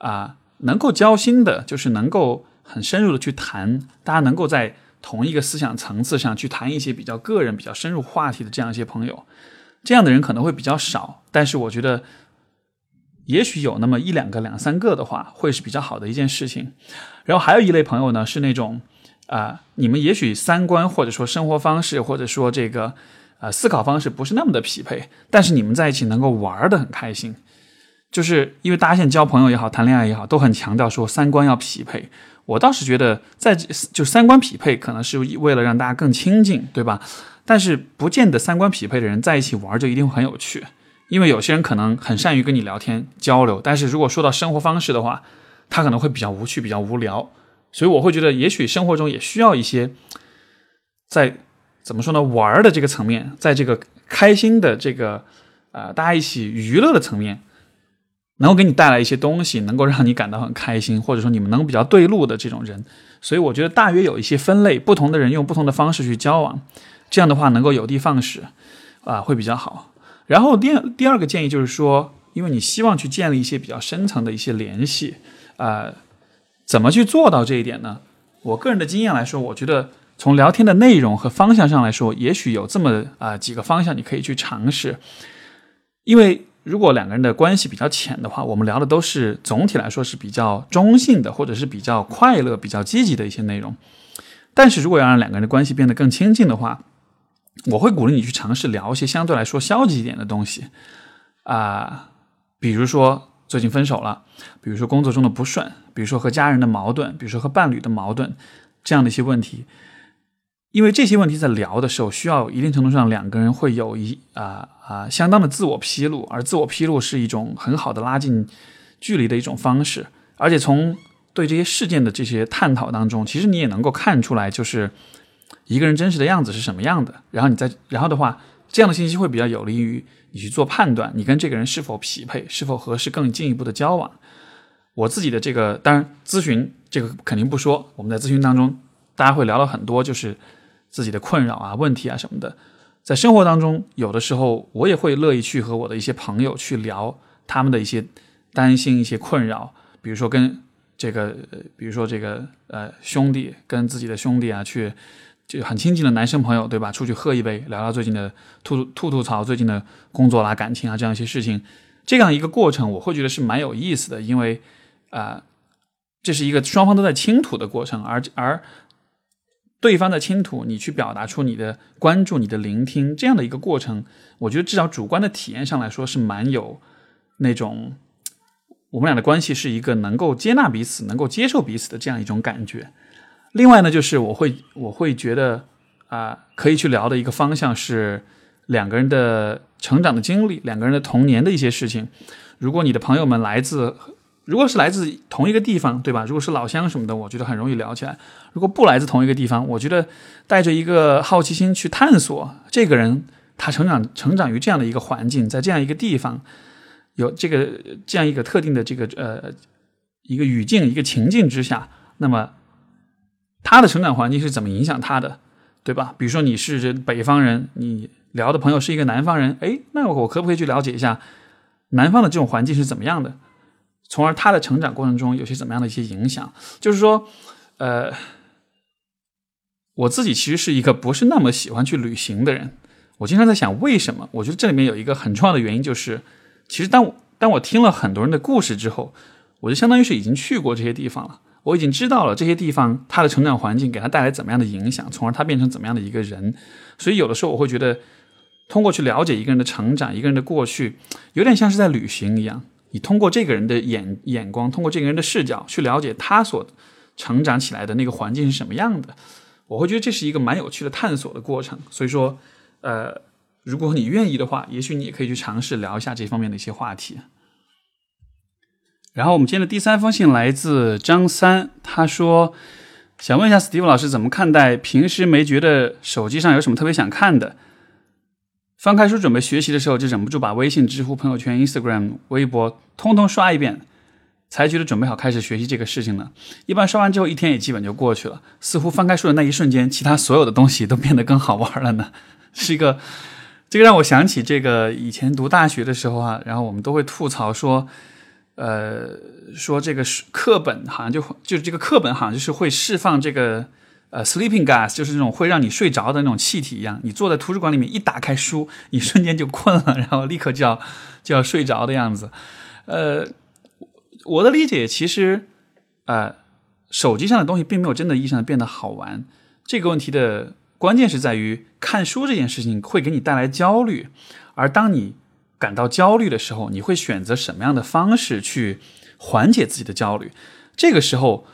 [0.02, 9.24] 啊，能够交心的，就是能够很深入的去谈，大家能够在同一个思想层次上去谈一些比较个人、比较深入话题的这样一些朋友，
[9.84, 11.22] 这样的人可能会比较少。
[11.30, 12.02] 但是我觉得，
[13.26, 16.72] 也许有那么一两个、两三个的话，会是比较好的一件事情。
[17.24, 18.80] 然后还有一类朋友呢，是那种
[19.28, 22.94] 啊，你们也许三观或者说生活方式或者说这个
[23.38, 27.36] 啊思考方式不是那么的匹配，但是你们在一起能够玩的很开心。
[28.12, 32.10] 就是因为大家现在交朋友也好，谈恋爱也好，都很强调说三观要匹配。
[32.44, 37.00] 我倒是觉得，在就三观匹配，可能是为了让大家更亲近，对吧？
[37.46, 40.64] 但是不见得三观匹配的人在一起玩就一定很有趣，
[41.08, 45.22] 因为有些人可能很善于跟你聊天交流，但是如果说到生活方式的话，
[45.70, 47.30] 他可能会比较无趣、比较无聊。
[47.70, 49.90] 所以我会觉得，也许生活中也需要一些
[51.08, 51.36] 在
[51.82, 55.24] 怎么说呢，玩的这个层面，在这个开心的这个
[55.70, 57.40] 呃大家一起娱乐的层面。
[58.42, 62.84] 能够给你带来一些东西，能够让你感到很开心，或者说你们能比较对路的这种人，
[63.20, 66.60] 所以我觉得大约有一些分类，不同的人用不同的方式去交往，
[67.08, 68.42] 这样的话能够有的放矢，
[69.04, 69.92] 啊，会比较好。
[70.26, 75.14] 然后第第二个建议就是说，因为你希望去建立一些比较深层的一些联系，
[75.56, 75.92] 啊，
[76.66, 78.00] 怎么去做到这一点呢？
[78.42, 84.98] 我个人的经验来说，我觉得从聊天的内容和方向上来说，也许有这么啊几个方向你可以去尝试，
[86.02, 86.46] 因为。
[86.64, 93.76] 如果两个人的关系比较浅的话，我们聊的都是总体来说是比较中性的，或者是比较快乐、比较积极的一些内容。
[94.54, 96.84] 但是如果要让两个人的关系变得更亲近的话，
[97.66, 100.66] 我会鼓励你去尝试聊一些相对来说消极一点的东西
[101.42, 102.10] 啊，
[102.58, 104.22] 比如说最近分手了，
[104.60, 108.34] 比如说工作中的不顺，比如说和家人的矛盾，比如说和伴侣的矛盾
[108.84, 109.64] 这样的一些问题。
[110.72, 118.46] 因为这些问题在聊的时候，需要一定程度上两个人会有一啊啊相当的自我披露，而自我披露是一种很好的拉近
[119.00, 120.06] 距离的一种方式。
[120.36, 120.96] 而且从
[121.34, 124.90] 对这些事件的这些探讨当中，其实你也能够看出来，就是
[125.66, 127.22] 一个人真实的样子是什么样的。
[127.30, 134.10] 然后你再然后的话，这样的信息会比较有利于你去做判断，你跟这个人是否匹配，是否合适更进一步的交往。
[134.94, 138.78] 我自己的这个，当然咨询这个肯定不说，我们在咨询当中，
[139.14, 140.36] 大家会聊了很多，就是
[140.92, 142.56] 自己的困扰啊、问题啊什么的。
[143.02, 148.04] 在生活当中，有的时候我也会乐意去和我的一些朋友去聊他们的一些
[148.52, 150.62] 担心、一些困扰，比如说跟
[150.96, 151.34] 这个，
[151.76, 154.92] 比如说这个呃兄弟跟自己的兄弟啊，去
[155.48, 156.92] 就很亲近的男生朋友，对吧？
[156.92, 158.30] 出去喝一杯，聊聊最近的
[158.62, 161.64] 吐吐吐槽最近的工作啦、感情啊这样一些事情，
[162.06, 164.62] 这样一个过程，我会觉得是蛮有意思的，因为
[165.10, 165.42] 啊，
[166.22, 168.62] 这是一个双方都在倾吐的过程，而而。
[169.82, 174.04] 对方的倾吐，你去表达出你的关注、你的聆听，这样的一个过程，
[174.38, 176.80] 我觉得至少主观的体验上来说是蛮有
[177.38, 177.94] 那种
[178.90, 182.92] 我们俩的关系是一个能够接纳彼此、能够接受彼此的这样一种感觉。
[183.50, 185.64] 另外呢，就是我会我会觉得
[186.06, 188.22] 啊，可以去聊的一个方向是
[188.66, 192.06] 两个人的成长的经历、两个人的童年的一些事情。
[192.58, 193.96] 如果你的朋友们来自。
[194.44, 196.24] 如果是来自同一个地方，对吧？
[196.24, 198.18] 如果是老乡什么的，我觉得很容易聊起来。
[198.52, 200.06] 如果不来自同一个地方，我觉得
[200.46, 203.24] 带着一个好奇心去探索，这个人
[203.56, 206.40] 他成长成长于这样的一个环境，在这样一个地方，
[207.14, 207.68] 有这个
[208.04, 209.52] 这样一个特定的这个呃
[210.24, 212.50] 一个语境、一个情境之下，那么
[213.62, 215.38] 他的成长环境是怎么影响他的，
[215.84, 216.14] 对吧？
[216.18, 221.20] 比如说你是北方人，你聊的朋友是一个南方人，哎，那我可不可以去了解一下
[221.90, 223.36] 南方的这种环境是怎么样的？
[224.12, 226.52] 从而他的成长过程中有些怎么样的一些影响？
[226.80, 227.26] 就是说，
[227.78, 228.12] 呃，
[229.94, 232.76] 我自己其实是一个不是那么喜欢去旅行的人。
[233.16, 234.28] 我经常在想，为什么？
[234.32, 236.20] 我觉得这里面有一个很重要的原因，就是
[236.68, 239.14] 其实当我当我听了很多人的故事之后，
[239.60, 241.40] 我就相当于是已经去过这些地方了。
[241.62, 246.54] 我已经知道了这些地方他的成长环境给他带来怎么样的影响，从而他变成怎么样的一个人。
[246.98, 247.98] 所以有的时候我会觉得，
[248.68, 250.98] 通过去了解一个人的成长，一个人的过去，
[251.32, 252.62] 有点像是在旅行一样。
[252.92, 256.66] 你通过这个人的眼眼光，通过这个人的视角去了解他所
[257.16, 259.16] 成长起来的那个环境是什么样的，
[259.66, 261.78] 我会觉得这是一个蛮有趣的探索的过程。
[261.90, 262.38] 所以说，
[262.82, 263.22] 呃，
[263.62, 267.18] 如果你愿意的话，也许你也可以去尝试聊一下这方面的一些话题。
[269.14, 272.54] 然后我们今天的第三封信来自张三，他说
[273.18, 277.56] 想问一下 Steve 老师怎么看待平时没觉得手机上有什么特别想看的。
[278.82, 283.80] 翻开书准备学习的时候，就忍不住把微信、知乎、朋友圈、Instagram、微博通通刷一遍，
[284.50, 286.32] 才觉得准备好开始学习这个事情了。
[286.66, 288.42] 一般刷完之后，一天也基本就过去了。
[288.60, 292.10] 似乎翻开书的那一瞬间，其他所有的东西都变得更好玩了呢。
[292.52, 292.98] 是一个，
[293.70, 297.86] 这个让我想起这个以前读大学的时候啊，然后我们都会吐槽说，
[298.56, 299.10] 呃，
[299.54, 303.68] 说这个课本好像就就是这个课本好像就是会释放这个。
[304.12, 307.00] 呃，sleeping gas 就是那种会让你睡着的那种气体一样。
[307.02, 310.78] 你坐在图书馆里面，一打开书，你瞬间就困了，然后立刻就要
[311.24, 312.30] 就要睡着的样子。
[312.84, 313.26] 呃，
[314.26, 315.48] 我的理解其实，
[316.04, 316.36] 呃，
[316.90, 319.24] 手机上的东西并没有真的意义上的变得好玩。
[319.64, 324.08] 这个问题的关键是在于，看书这件事情会给你带来焦虑，
[324.56, 325.14] 而当你
[325.58, 328.78] 感到焦虑的时候，你会选择什么样的方式去
[329.16, 330.32] 缓解自己的焦虑？
[330.76, 331.46] 这个时候，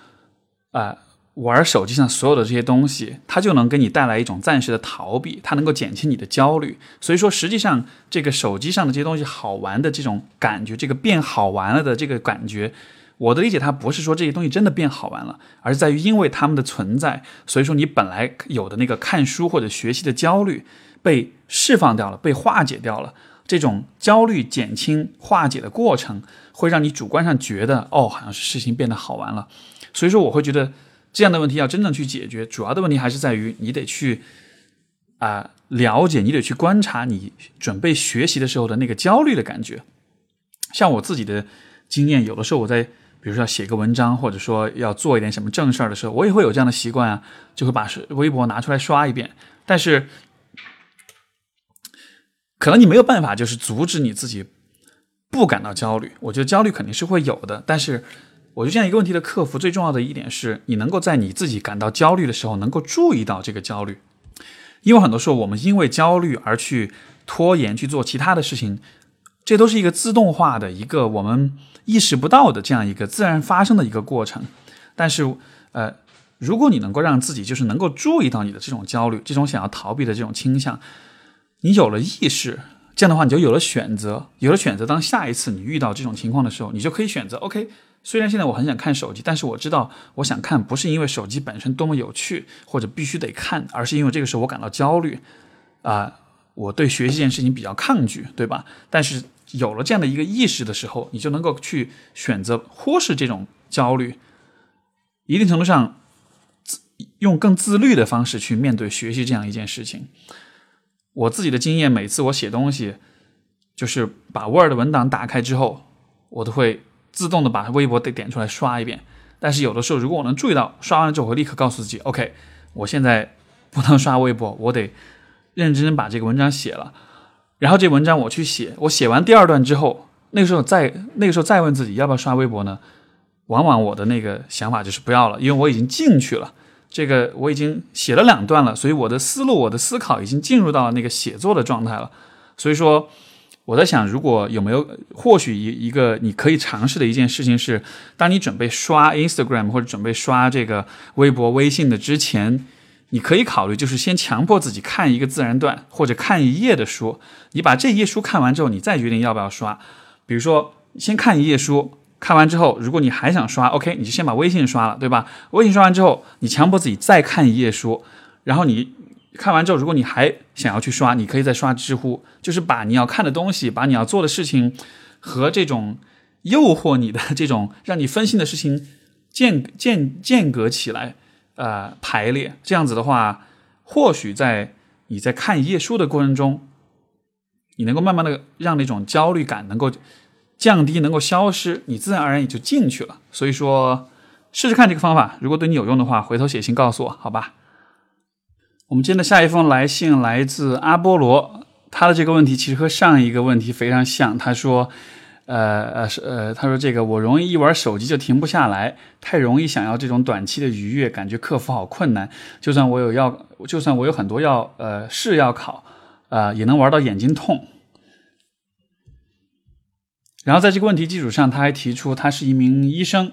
[0.73, 0.99] 啊。
[1.39, 6.77] 玩手机上所有的这些东西，它就能给你带来一种暂时的逃避，它能够减轻你的焦虑。
[7.01, 12.73] 所以说，实际上这个手机上的这些东西好玩的这种感觉，这个变好玩了的这个感觉，
[13.19, 20.65] 我的理解它不是说这些东西真的变好玩了，而是在于因为它们的存在，所以说你本来有的那个看书或者学习的焦虑
[21.03, 23.15] 被释放掉了，被化解掉了。
[23.47, 26.21] 这种焦虑减轻化解的过程，
[26.51, 29.47] 会让你主观上觉得哦，好像是事情变得好玩了。
[29.95, 30.73] 所以说，我会觉得。
[31.19, 34.23] 这样的问题要真正去解决，主要的问题还是在于你得去
[35.19, 39.83] 啊了解，你得去观察你准备学习的时候的那个焦虑的感觉。
[40.73, 41.45] 像我自己的
[41.89, 47.25] 经验，有的时候我在比如说要写个文章，或者说要做一点什么正事儿的时候，我也会有这样的习惯啊，
[47.57, 49.33] 就会把微博拿出来刷一遍。
[49.67, 50.07] 但是
[52.59, 54.45] 可能你没有办法，就是阻止你自己
[55.31, 56.13] 不感到焦虑。
[56.21, 58.05] 我觉得焦虑肯定是会有的，但是。
[58.59, 63.99] 我觉得这样一个问题的克服，最重要的一点是你能够在你自己感到焦虑的时候，能够注意到这个焦虑。
[64.83, 66.93] 因为很多时候，我们因为焦虑而去
[67.25, 68.81] 拖延去做其他的事情，
[69.45, 74.43] 这都是一个自动化的一个我们意识不到的这样一个自然发生的一个过程。
[74.97, 75.37] 但是，
[75.71, 75.95] 呃，
[76.39, 80.81] 如果你能够让自己就是能够注意到你的这种焦虑，这种想要逃避的这种倾向，
[81.61, 82.59] 你有了意识，
[82.99, 84.85] 这样的话你就有了选择，有了选择。
[84.85, 87.69] 当下一次你遇到这种情况的时候，你就可以选择 OK。
[88.03, 95.21] 虽然现在我很想看手机，但是我知道我想看不是因为手机本身多么有趣或者必须得看，而是因为这个时候我感到焦虑，
[95.83, 96.13] 啊，
[96.55, 98.65] 我对学习这件事情比较抗拒，对吧？
[98.91, 104.19] 但是有了这样的一个意识的时候，你就能够去选择忽视这种焦虑，
[105.27, 106.01] 一定程度上，
[107.21, 110.09] 用更自律的方式去面对学习这样一件事情。
[111.19, 112.95] 我自己的经验，每次我写东西，
[113.75, 115.83] 就是把 Word 文档打开之后，
[116.29, 119.01] 我都会自动的把微博得点出来刷一遍。
[119.41, 122.35] 但是有的时候，如果我能注意到刷完了之后，我会立刻告诉自己：“OK，
[122.73, 123.35] 我现在
[123.73, 124.83] 不能刷微博，我得
[125.55, 126.93] 认认真真把这个文章写了。”
[127.59, 132.79] 然后这文章我去写，我写完第二段之后，那个时候再那个时候再问自己要不要刷微博呢？
[133.47, 136.55] 往往我的那个想法就是不要了，因为我已经进去了。
[136.91, 142.11] 这个我已经写了两段了，所以我的思路、我的思考已经进入到了那个写作的状态了。
[142.57, 143.09] 所以说。
[143.69, 147.83] 我在想，如果有没有或许一一个你可以尝试的一件事情是，
[148.17, 152.65] 当你准备刷 Instagram 或者准备刷这个微博、微信的之前，
[153.11, 157.21] 你可以考虑就是先强迫自己看一个自然段或者看一页的书。
[157.53, 159.79] 你把这一页书看完之后，你再决定要不要刷。
[160.25, 165.27] 比如说，先看一页书，看完之后，如果你还想刷，OK，你就先把微信刷了，对吧？
[165.53, 168.05] 微信刷完之后，你强迫自己再看一页书，
[168.45, 168.95] 然后你。
[169.35, 174.75] 看完之后，如果你还想要去刷，你可以再刷知乎，就是把你要看的东西，把你要做的事情
[175.21, 175.99] 和这种
[176.43, 178.89] 诱惑你的这种让你分心的事情
[179.31, 181.15] 间间间隔起来，
[181.55, 182.57] 呃，排列。
[182.65, 183.47] 这样子的话，
[183.85, 184.75] 或许在
[185.07, 186.67] 你在看一页书的过程中，
[187.77, 189.93] 你能够慢慢的让那种焦虑感能够
[190.59, 193.19] 降低，能够消失，你自然而然也就进去了。
[193.31, 194.11] 所以说，
[194.53, 197.55] 试试看这个方法，如果对你有用的话，回头写信告诉我，好吧？
[198.89, 204.37] 我们今天的下一封来信来自阿波罗，他的这个问题其实和上一个问题非常像。
[204.37, 204.89] 他说
[205.47, 212.29] ：“呃呃是呃，他说这个我容易一玩手机就停不下来，太容易想要这种短期的愉悦，感觉克服好困难。
[212.61, 215.85] 就算我有要，就算我有很多要呃试要考，
[216.31, 217.65] 啊也能玩到眼睛痛。”
[220.49, 223.31] 然后在这个问题基础上，他还提出他是一名医生。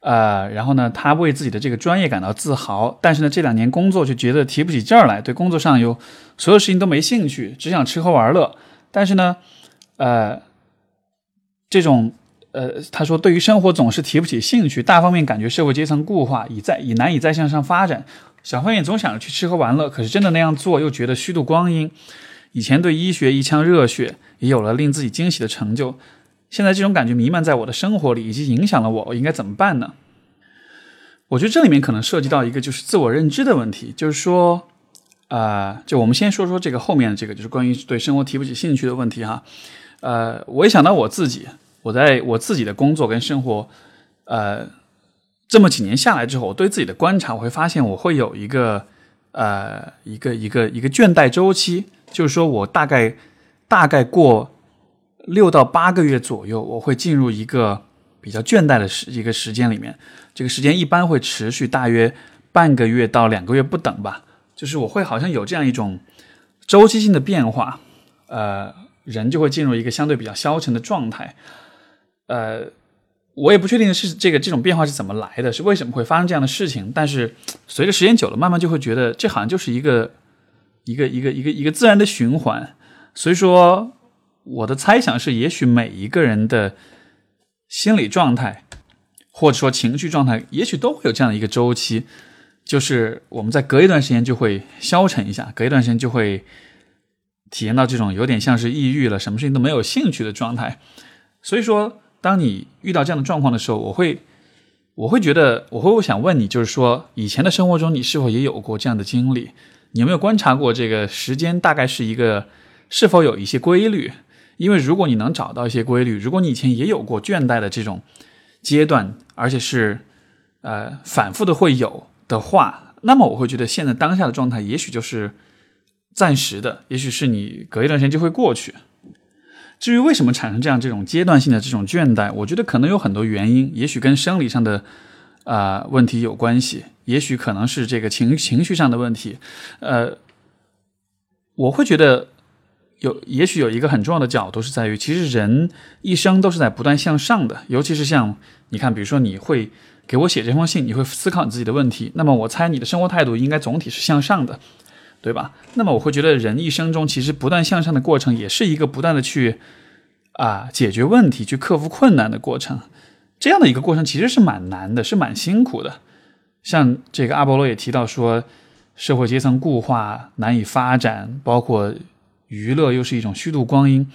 [0.00, 5.98] 呃，然后呢，他为自己的这个专业感到自豪，但是呢，这两年工作就觉得提不起劲儿来，对工作上有
[6.38, 8.56] 所有事情都没兴趣，只想吃喝玩乐。
[8.90, 9.36] 但是呢，
[9.98, 10.40] 呃，
[11.68, 12.10] 这种
[12.52, 18.00] 呃，他说对于生活总是提不起兴趣，大方面感觉社会阶层固化，已在已难以再向上发展；
[18.42, 21.90] 小方面总想着去吃喝玩乐，可是真的那样做又觉得虚度光阴。
[22.52, 25.98] 以前对医学一腔热血，也有了令自己惊喜的成就。
[26.50, 29.92] 现在这种感觉弥漫在我的生活里，以及影响了我，我应该怎么办呢？
[31.28, 34.68] 我觉得这里面可能涉及到一个就是自我认知的问题，就是说，
[35.28, 39.44] 啊，就我们先说说这个后面的这个，就是关于对生活提不起兴趣的问题哈。
[40.00, 41.46] 呃，我一想到我自己，
[41.82, 43.68] 我在我自己的工作跟生活，
[44.24, 44.66] 呃，
[45.46, 48.84] 这么几年下来之后，我对自己的观察，我会发现我会有一个
[49.30, 53.14] 呃一个一个一个倦怠周期，就是说我大概
[53.68, 54.50] 大概过。
[55.24, 57.82] 六到八个月左右，我会进入一个
[58.20, 59.98] 比较倦怠的时一个时间里面。
[60.34, 62.14] 这个时间一般会持续大约
[62.52, 64.24] 半个月到两个月不等吧。
[64.56, 66.00] 就是我会好像有这样一种
[66.66, 67.80] 周期性的变化，
[68.26, 71.34] 呃，人就会进入一个相对比较消沉的状态。
[72.26, 72.64] 呃，
[73.34, 76.90] 我也不确定是这个这种变化是怎么来的，是为什么会发生这样的事情。
[76.94, 77.34] 但是
[77.66, 80.12] 随着时间久了，慢慢就会觉得这好像就是一个
[80.84, 82.74] 一个一个一个一个自然的循环。
[83.14, 83.96] 所以说。
[84.44, 86.74] 我的猜想是，也许每一个人的
[87.68, 88.64] 心理状态，
[89.30, 92.04] 或者说情绪状态，也许都会有这样的一个周期，
[92.64, 96.44] 就是我们在隔一段时间就会消沉一下，隔一段时间就会
[97.50, 100.80] 体验到这种有点像是抑郁了，什么事情都没有兴趣的状态。
[101.42, 104.20] 所以说，当你遇到这样的状况的时候，我会，
[104.94, 109.50] 我会觉得，我会想问你，就是说，以前的生活中你是否也有过这样的经历？
[109.92, 112.46] 你有没有观察过这个时间大概是一个
[112.88, 114.12] 是否有一些规律？
[114.60, 118.02] 因为如果你能找到一些规律，如果你以前也有过倦怠的这种
[118.60, 120.00] 阶段，而且是
[120.60, 125.30] 呃反复的会有的话，那么我会觉得现在当下的状态也许就是
[126.12, 128.74] 暂时的，也许是你隔一段时间就会过去。
[129.78, 134.84] 至于为什么产生这样这种阶段性的这种倦怠，我觉得可能有很多原因，也许跟生理上的
[135.44, 139.38] 啊问题有关系，也许可能是这个情情绪上的问题。
[139.78, 140.18] 呃，
[141.54, 142.28] 我会觉得。
[143.00, 145.70] 有，也许有一个很重要的角度是在于，其实人
[146.02, 147.62] 一生都是在不断向上的。
[147.68, 148.36] 尤其是像
[148.68, 149.70] 你看，比如说你会
[150.06, 154.60] 给我写这封信，你会思考你自己的问题，那么我猜你的生活态度应该总体是向上的，
[155.22, 155.52] 对吧？
[155.74, 159.58] 那么我会觉得人一生中其实不断向上的过程，也是一个不断的去
[160.34, 162.80] 啊解决问题、去克服困难的过程。
[163.38, 166.00] 这样的一个过程其实是蛮难的，是蛮辛苦的。
[166.62, 168.44] 像这个阿波罗也提到说，
[168.94, 171.94] 社会阶层固化难以发展，包括。
[172.50, 174.06] 娱乐，又是一种虚度光阴。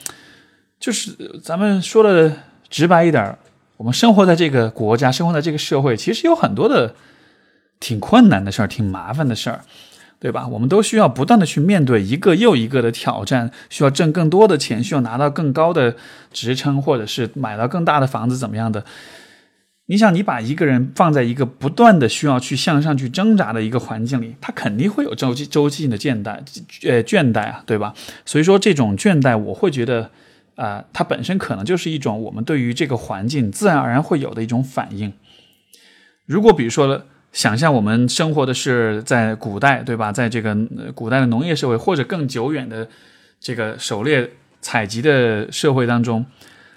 [0.80, 2.32] 就是咱们说的
[2.70, 3.38] 直白一点，
[3.78, 6.94] 我们生活在这个国家，生活在这个社会，其实有很多的
[7.80, 9.62] 挺困难的事儿，挺麻烦的事儿。
[10.18, 10.48] 对吧？
[10.48, 15.96] 我们都需要不断的去面对一个又一个的挑战，需要挣更多的钱，需要拿到更高的
[16.32, 18.84] 职称，或者是买到更大的房子，怎么样的？
[19.88, 26.40] 你想，你把一个人放在一个不断的需要去向上去挣扎的一个环境里，他肯定会有周期周期性的倦怠，
[26.88, 27.94] 呃，倦怠啊，对吧？
[28.26, 30.10] 所以说，这种倦怠，我会觉得，
[30.56, 35.14] 啊，它本身可能就是一种我们对于这个环境自然而然会有的一种反应。
[36.26, 37.06] 如果比如说。
[37.36, 40.10] 想象我们生活的是在古代，对吧？
[40.10, 40.56] 在这个
[40.94, 42.88] 古代的农业社会，或者更久远的
[43.42, 44.32] 这个狩猎
[44.62, 46.26] 采集的社会当中，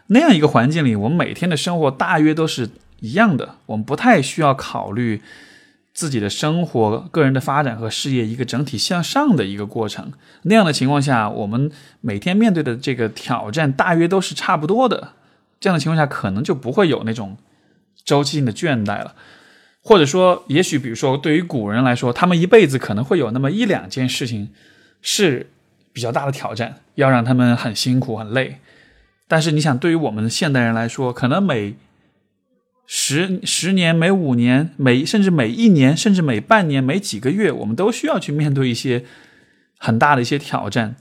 [0.09, 2.69] 那样一个环境里，我们每天的生活大约都是
[3.01, 3.57] 一样的。
[3.67, 5.23] 我们不太需要考虑
[5.93, 10.13] 自己的生活、个人的发展和事业一个整体向上的一个过程。
[10.43, 11.71] 那样的情况下，我们
[12.01, 15.15] 每天面对的这个挑战大约都是差不多的。
[15.59, 17.37] 这样的情况下，可能就不会有那种
[18.05, 19.15] 周期性的倦怠了。
[19.83, 24.51] 或者说，也许比如说，对于古人来说，他们一辈子可能会有那么一两件事情
[25.01, 25.51] 是
[25.93, 28.59] 比较大的挑战，要让他们很辛苦、很累。
[29.27, 31.75] 但是你想，对于我们现代人来说，可能每
[32.89, 39.05] 十十年、每五年、每甚至每一年、甚至每半年、每几个月，我们都需要去面对一些
[39.79, 40.97] 很大的一些挑战。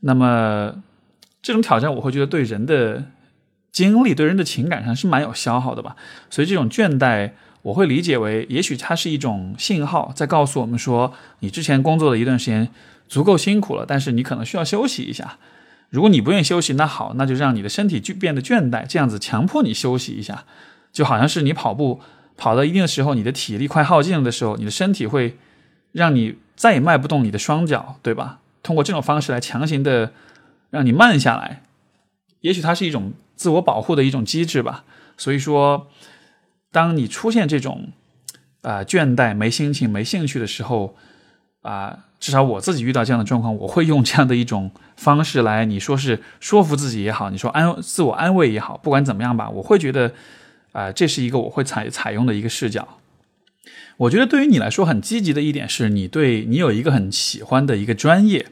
[0.00, 0.82] 那么
[1.40, 3.06] 这种挑战，我会觉得对人的
[3.72, 5.96] 精力、对人的情感上是蛮有消耗的吧。
[6.30, 7.32] 所以这种倦怠。
[7.62, 12.68] 我会理解为，也许它是一种信号，在告诉我们说，你之前工作的一段时间
[13.06, 15.38] 足够辛苦了，但是你可能需要休息一下。
[15.88, 20.44] 如果你不愿意休息，那好，那就让你的身体就变得倦怠，这样子强迫你休息一下，
[20.92, 22.00] 就好像是你跑步
[22.36, 25.36] 跑到一定的时候，你的体力快耗尽了的时候，你的身体会
[25.92, 28.40] 让你再也迈不动你的双脚，对吧？
[28.62, 30.12] 通过这种方式来强行的
[30.70, 31.62] 让你慢下来，
[32.40, 34.84] 也许它是一种自我保护的一种机制吧。
[35.16, 35.88] 所以说。
[36.74, 37.88] 当你出现这种
[38.62, 40.96] 啊倦怠、没心情、没兴趣的时候，
[41.60, 50.14] 啊，至少我自己遇到这样的状况，我会用这样的一种方式来，你说是说服自己也好，你说安自我安慰也好，不管怎么样吧，我会觉得
[50.72, 52.98] 啊，这是一个我会采采用的一个视角。
[53.98, 58.46] 我觉得对于你来说很积极的一点是，你对你有一个很喜欢的一个专业，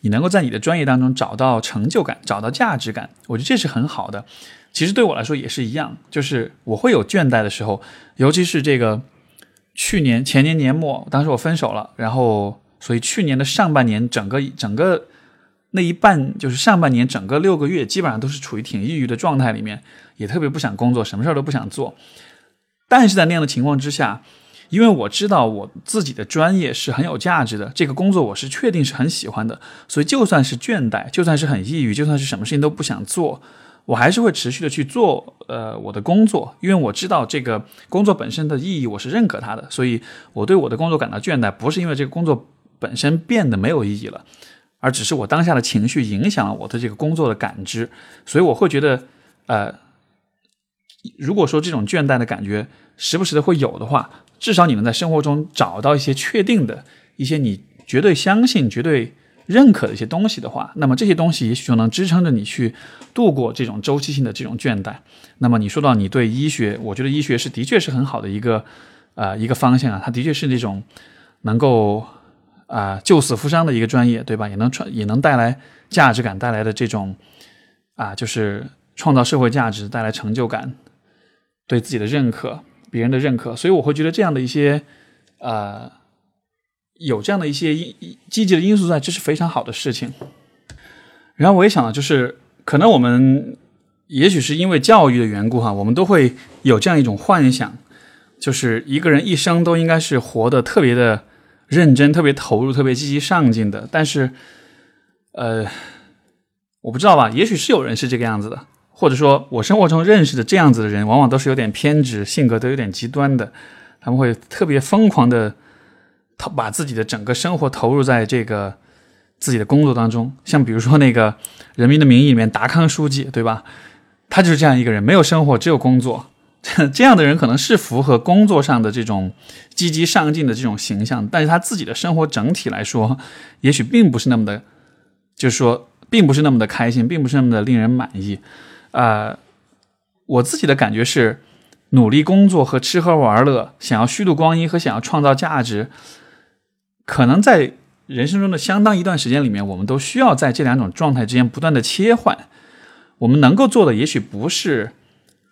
[0.00, 4.24] 你能够在你的专业当中找到成就感、找到价值感，我觉得这是很好的。
[4.72, 7.80] 其实对我来说也是一样，就是我会有倦怠的时候，
[8.16, 9.02] 尤其是这个
[9.74, 15.06] 去年前年年末，当时我分手了，然后所以去年的上半年，整个整个
[15.70, 19.82] 那一半就是上半年整个六个月，基本上都是处于挺抑郁的状态里面，
[20.16, 21.94] 也特别不想工作，什么事儿都不想做。
[22.88, 24.22] 但是在那样的情况之下，
[24.70, 33.40] 因为我知道我自己的专业是很有价值的，这个工作我是确定是很喜欢的，所以就算是倦怠，就算是很抑郁，就算是什么事情都不想做。
[33.84, 40.02] 我还是会持续的去做，呃，我的工作，因为我知道这个工作本身的意义，我是认可它的，所以
[40.32, 42.48] 我对我的工作感到倦怠，不是因为这个工作
[42.80, 44.24] 本身变得没有意义了，
[44.80, 47.88] 而只是我当下的情绪影响了我的这个工作的感知，
[48.24, 49.04] 所以我会觉得，
[49.46, 49.72] 呃，
[51.16, 56.84] 如果说这种倦怠的感觉时不时的会有的话，至少你能在生活中找到一些确定的
[57.16, 59.12] 一些你绝对相信、绝对。
[59.46, 62.74] 认可的一些东西的话，那么这些东西也许就能支撑着你去
[63.14, 64.92] 度过这种周期性的这种倦怠。
[65.38, 68.64] 那么你说到你对医学，我觉得医学是的确是很好的一个
[69.14, 70.82] 呃一个方向啊，它的确是那种
[71.42, 72.04] 能够
[72.66, 74.48] 啊救死扶伤的一个专业，对吧？
[74.48, 77.14] 也能创也能带来价值感，带来的这种
[77.94, 80.74] 啊就是创造社会价值，带来成就感，
[81.66, 82.60] 对自己的认可，
[82.90, 83.54] 别人的认可。
[83.56, 84.82] 所以我会觉得这样的一些
[85.38, 85.90] 呃。
[86.98, 87.74] 有这样的一些
[88.30, 90.14] 积极的因素在，这是非常好的事情。
[91.34, 93.54] 然后我也想到，就是可能我们
[94.06, 97.76] 也许是因为教育的缘故哈，我们都会有这样一种幻想，
[98.40, 101.24] 就是一个人一生都应该是活得特别的
[101.66, 103.86] 认真、特别投入、特别积极上进的。
[103.92, 104.30] 但是，
[105.32, 105.66] 呃，
[106.80, 108.66] 我不知道吧，也许是有人是这个样子的，
[108.98, 113.52] 或者说我生活中认识的这样子的人，往往都是有点偏执，性格都有点极端的，
[114.00, 115.54] 他们会特别疯狂的。
[116.38, 118.74] 他把自己的整个生活投入在这个
[119.38, 121.32] 自己的工作当中，像比如说那个
[121.76, 123.64] 《人民的名义》里面达康书记，对吧？
[124.28, 126.26] 他就是这样一个人，没有生活，只有工作。
[126.92, 129.32] 这样的人可能是符合工作上的这种
[129.72, 133.16] 积极上进的这种形象，但是他自己的生活整体来说，
[133.62, 134.60] 也许并不是那么的，
[135.34, 138.38] 就是说，并不是那么的开心，并不是那么的令人满意。
[138.96, 139.36] 啊，
[140.24, 141.42] 我自己的感觉是，
[141.90, 145.90] 努力工作和吃喝玩乐，想要虚度光阴和想要创造价值。
[147.04, 147.74] 可能在
[148.06, 152.48] 人生中的相当一段时间里面，我们都需要在这两种状态之间不断的切换。
[153.18, 154.92] 我们能够做的也许不是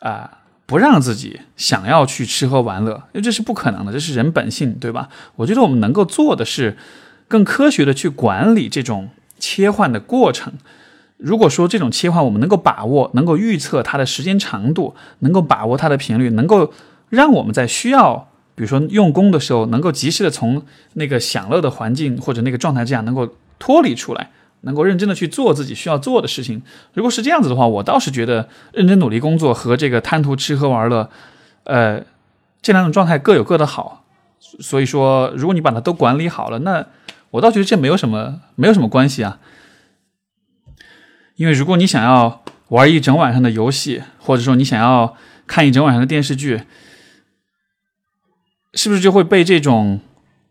[0.01, 5.11] 啊，不让自己想要去吃喝玩乐，因为这是不可能的，这是人本性，对吧？
[5.37, 6.79] 我觉得我们能够做的是
[7.29, 10.55] 更科学的去管理这种切换的过程。
[11.17, 16.73] 如果说这种切换我们能够把握，能够预测它的时间长度，能够把握它的频率，能够
[17.09, 20.63] 让我们在需要，比如说用功的时候，能够及时的从
[20.95, 24.31] 那个享乐的环境或者那个状态之下能够脱离出来。
[24.67, 26.63] 能够认真的去做自己需要做的事情。
[26.95, 31.11] 如果是这样子的话，我倒是觉得认真努力工作和这个贪图吃喝玩乐，
[31.65, 32.03] 呃，
[32.63, 34.05] 这两种状态各有各的好。
[34.41, 36.83] 所以说，如果你把它都管理好了，那
[37.33, 39.39] 我倒觉得这没有什么没有什么关系啊。
[41.37, 45.17] 因为如果你想要玩一整晚上的游戏，或者说你想要
[45.47, 46.63] 看一整晚上的电视剧，
[48.75, 50.01] 是不是就会被这种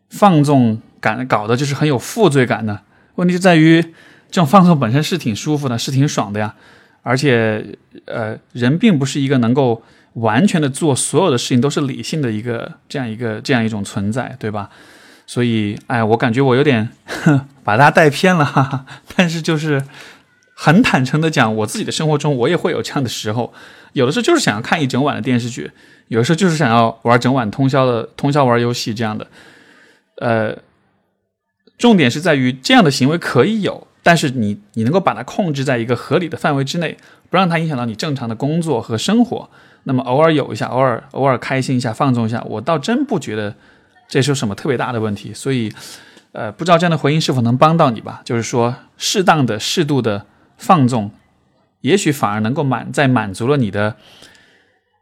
[0.10, 2.82] 放纵感搞得就是很有负罪感呢？
[3.16, 6.56] 问题就在于，这种放纵本身是挺舒服的，是挺爽的呀。
[7.02, 14.70] 而且，呃，人并不是一个能够完全的做所有的事情都是理性的一个这样一个这样一种存在，对吧？
[15.28, 16.90] 所以，哎，我感觉我有点
[17.64, 18.86] 把大家带偏了，哈哈。
[19.16, 19.84] 但是就是
[20.54, 23.54] 很坦诚的讲，我自己的生活中我也会有这样的时候，
[23.93, 25.72] 有的时候就是想要看一整晚的电视剧，
[26.08, 29.28] 有的时候就是想要玩整晚通宵的通宵玩游戏这样的，
[30.18, 30.58] 呃。
[31.76, 36.95] 重点是在于这样的行为可以有，但是你你能够把它控制在一个合理的范围之内，
[37.30, 39.49] 不让它影响到你正常的工作和生活。
[39.84, 43.54] 那么偶尔有一下，偶尔偶尔开心一下，放纵一下，我倒真不觉得
[44.08, 45.34] 这是什么特别大的问题。
[45.34, 45.74] 所以，
[46.32, 48.22] 呃，不知道这样的回应是否能帮到你吧？
[48.24, 50.26] 就是说，适当的、适度的
[50.64, 51.11] 放纵，
[51.82, 53.97] 也许反而能够满在满足了你的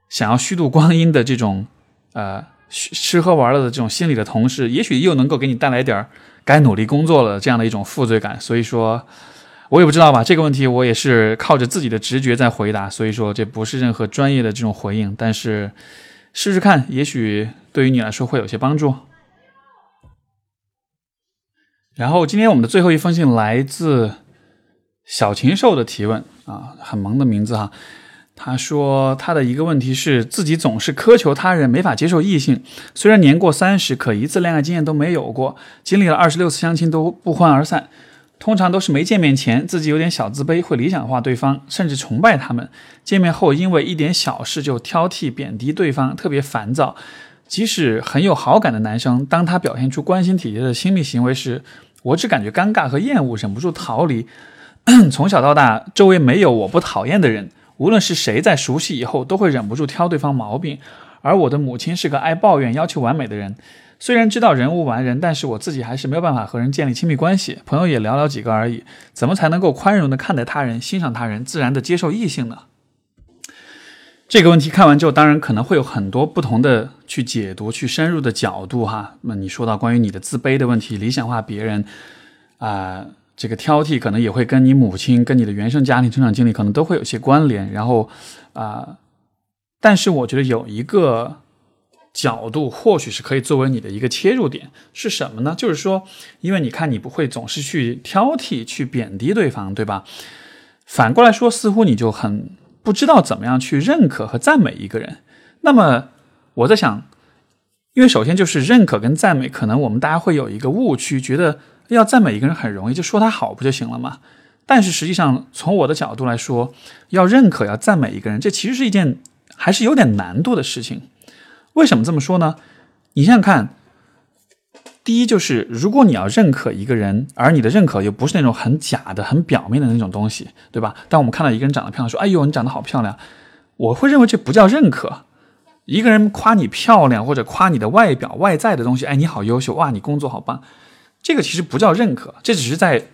[0.09, 1.67] 想要虚度光阴的这种
[2.13, 6.09] 呃吃喝玩乐的这种心理的同时，也许又能够给你带来点儿。
[6.43, 9.05] 该努力工作了，这样的一种负罪感，所以说，
[9.69, 10.23] 我也不知道吧。
[10.23, 15.71] 这个问题我也是靠着自己的直觉在回答，所以说这不是任何专业的这种回应，但是
[16.33, 18.95] 试试看，也许对于你来说会有些帮助。
[21.93, 24.15] 然后今天我们的最后一封信来自
[25.11, 27.69] 小禽兽的提问啊，很萌的名字哈。
[28.33, 32.63] 他说他的一个问题是自己总是苛求他人，没法接受异性。
[32.95, 37.89] 虽然年过三十，可一次恋爱经验都没有过，经历了二十六次相亲都不欢而散。
[38.39, 42.69] 通常都是没见面前自己有点小自卑，会理想化对方，甚至崇拜他们。
[43.03, 46.95] 见面后因为一点小事就挑剔贬低对方，特别烦躁。
[47.49, 51.61] 即使很有好感的男生，当他表现出关心体贴的亲密行为时，
[52.03, 54.25] 我只感觉尴尬和厌恶，忍不住逃离。
[55.11, 57.49] 从小到大，周围没有我不讨厌的人。
[57.77, 60.79] 无论是谁在熟悉以后，都会忍不住挑对方毛病。
[61.21, 63.55] 而我的母亲是个爱抱怨、要求完美的人。
[63.99, 68.83] 虽然知道人无完人，但是我自己还是没有办法和人建立亲密关系，朋友也寥寥几个而已。
[69.13, 72.63] 怎么才能够宽容的看待他人、欣赏他人、自然的接受异性呢？
[74.27, 79.15] 这个问题看完之后，当然可能会有很多不同的去解读、去深入的角度哈。
[79.21, 81.85] 那你说到关于你的自卑的问题、理想化别人
[82.57, 83.05] 啊。
[83.41, 87.71] 这个挑剔可能也会跟你母亲、跟你的原生家庭成长经历可能都会有些关联。
[87.71, 88.07] 然后，
[88.53, 88.99] 啊，
[89.79, 91.37] 但是我觉得有一个
[92.13, 95.55] 角度或许是可以作为你的一个切入点，是什么呢？
[95.57, 96.03] 就是说，
[96.41, 100.03] 因为你看你不会总是去挑剔、去贬低对方，对吧？
[100.85, 102.51] 反过来说，似乎你就很
[102.83, 105.17] 不知道怎么样去认可和赞美一个人。
[105.61, 106.09] 那么
[106.53, 107.07] 我在想，
[107.93, 111.57] 因为首先就是认可跟赞美，可能我们大家会有一个误区，觉得。
[111.89, 114.19] 要赞美一个人很容易，就说他好不就行了吗？
[114.65, 116.73] 但是实际上，从我的角度来说，
[117.09, 119.17] 要认可、要赞美一个人，这其实是一件
[119.55, 121.01] 还是有点难度的事情。
[121.73, 122.55] 为什么这么说呢？
[123.13, 123.69] 你想想看，
[125.03, 130.95] 第一就是，如果你要认可一个人，而你的认可又不是那种很假的、很表面的那种东西，对吧？
[131.09, 133.17] 当我们看到一个人长得漂亮，说：“哎呦，你长得好漂亮。”
[133.75, 135.23] 我会认为这不叫认可。
[135.85, 140.61] 一个人夸你漂亮，或者夸你的外表、外在的东西，哎，你好优秀，哇，你工作好棒。
[141.23, 143.05] 这个其实不叫认可，这只是在，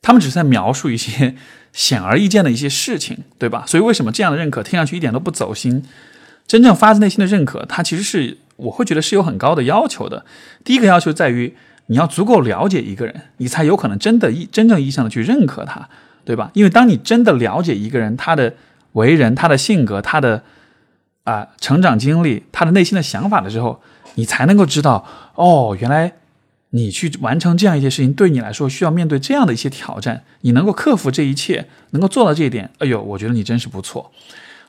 [0.00, 1.34] 他们只是在描述一些
[1.72, 3.64] 显而易见的一些事情，对吧？
[3.66, 5.84] 所以为什么这样的认可听上去一点都不走心？
[6.46, 10.24] 真正发自内心的认可，它其实是我会觉得是有很高的要求的。
[10.64, 11.54] 第一个要求在于
[11.86, 15.88] 你要足够了解一个人，你才有可能真的意真正意义上的去认可他，
[16.24, 16.50] 对吧？
[16.54, 18.54] 因为当你真的了解一个人，他的
[18.92, 20.42] 为人、他的性格、他的
[21.24, 23.82] 啊成长经历、他的内心的想法的时候，
[24.14, 26.14] 你才能够知道哦，原来。
[26.74, 34.10] 你去完成这样一些事情，对你来说需要面对这样的一些挑战，你能够克服这一切，能够做到这一点，哎呦，我觉得你真是不错。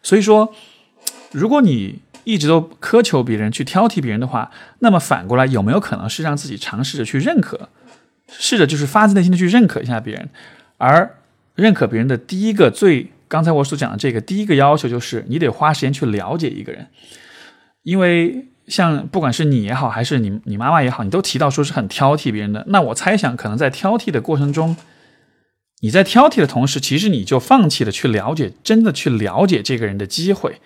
[0.03, 0.53] 所以说，
[1.31, 7.69] 如果你一直都苛求别人、去挑剔别人的话，那么反过来有没有可能是让自己尝试着去认可
[8.27, 10.29] 试着就是发自内心的去认可一下别人。
[10.77, 11.17] 而
[11.55, 16.87] 认可别人的第一个最刚才我所讲的这个第一个要求就是你得花时间去了解一个人，
[17.81, 22.63] 因为像不管是你也好，还是你你妈妈也好，你都提到说是很挑剔别人的。
[22.69, 24.75] 那我猜想，可能在挑剔的过程中，
[25.81, 30.59] 你在挑剔的同时，其实你就放弃了去了解，真的去了解这个人的机会，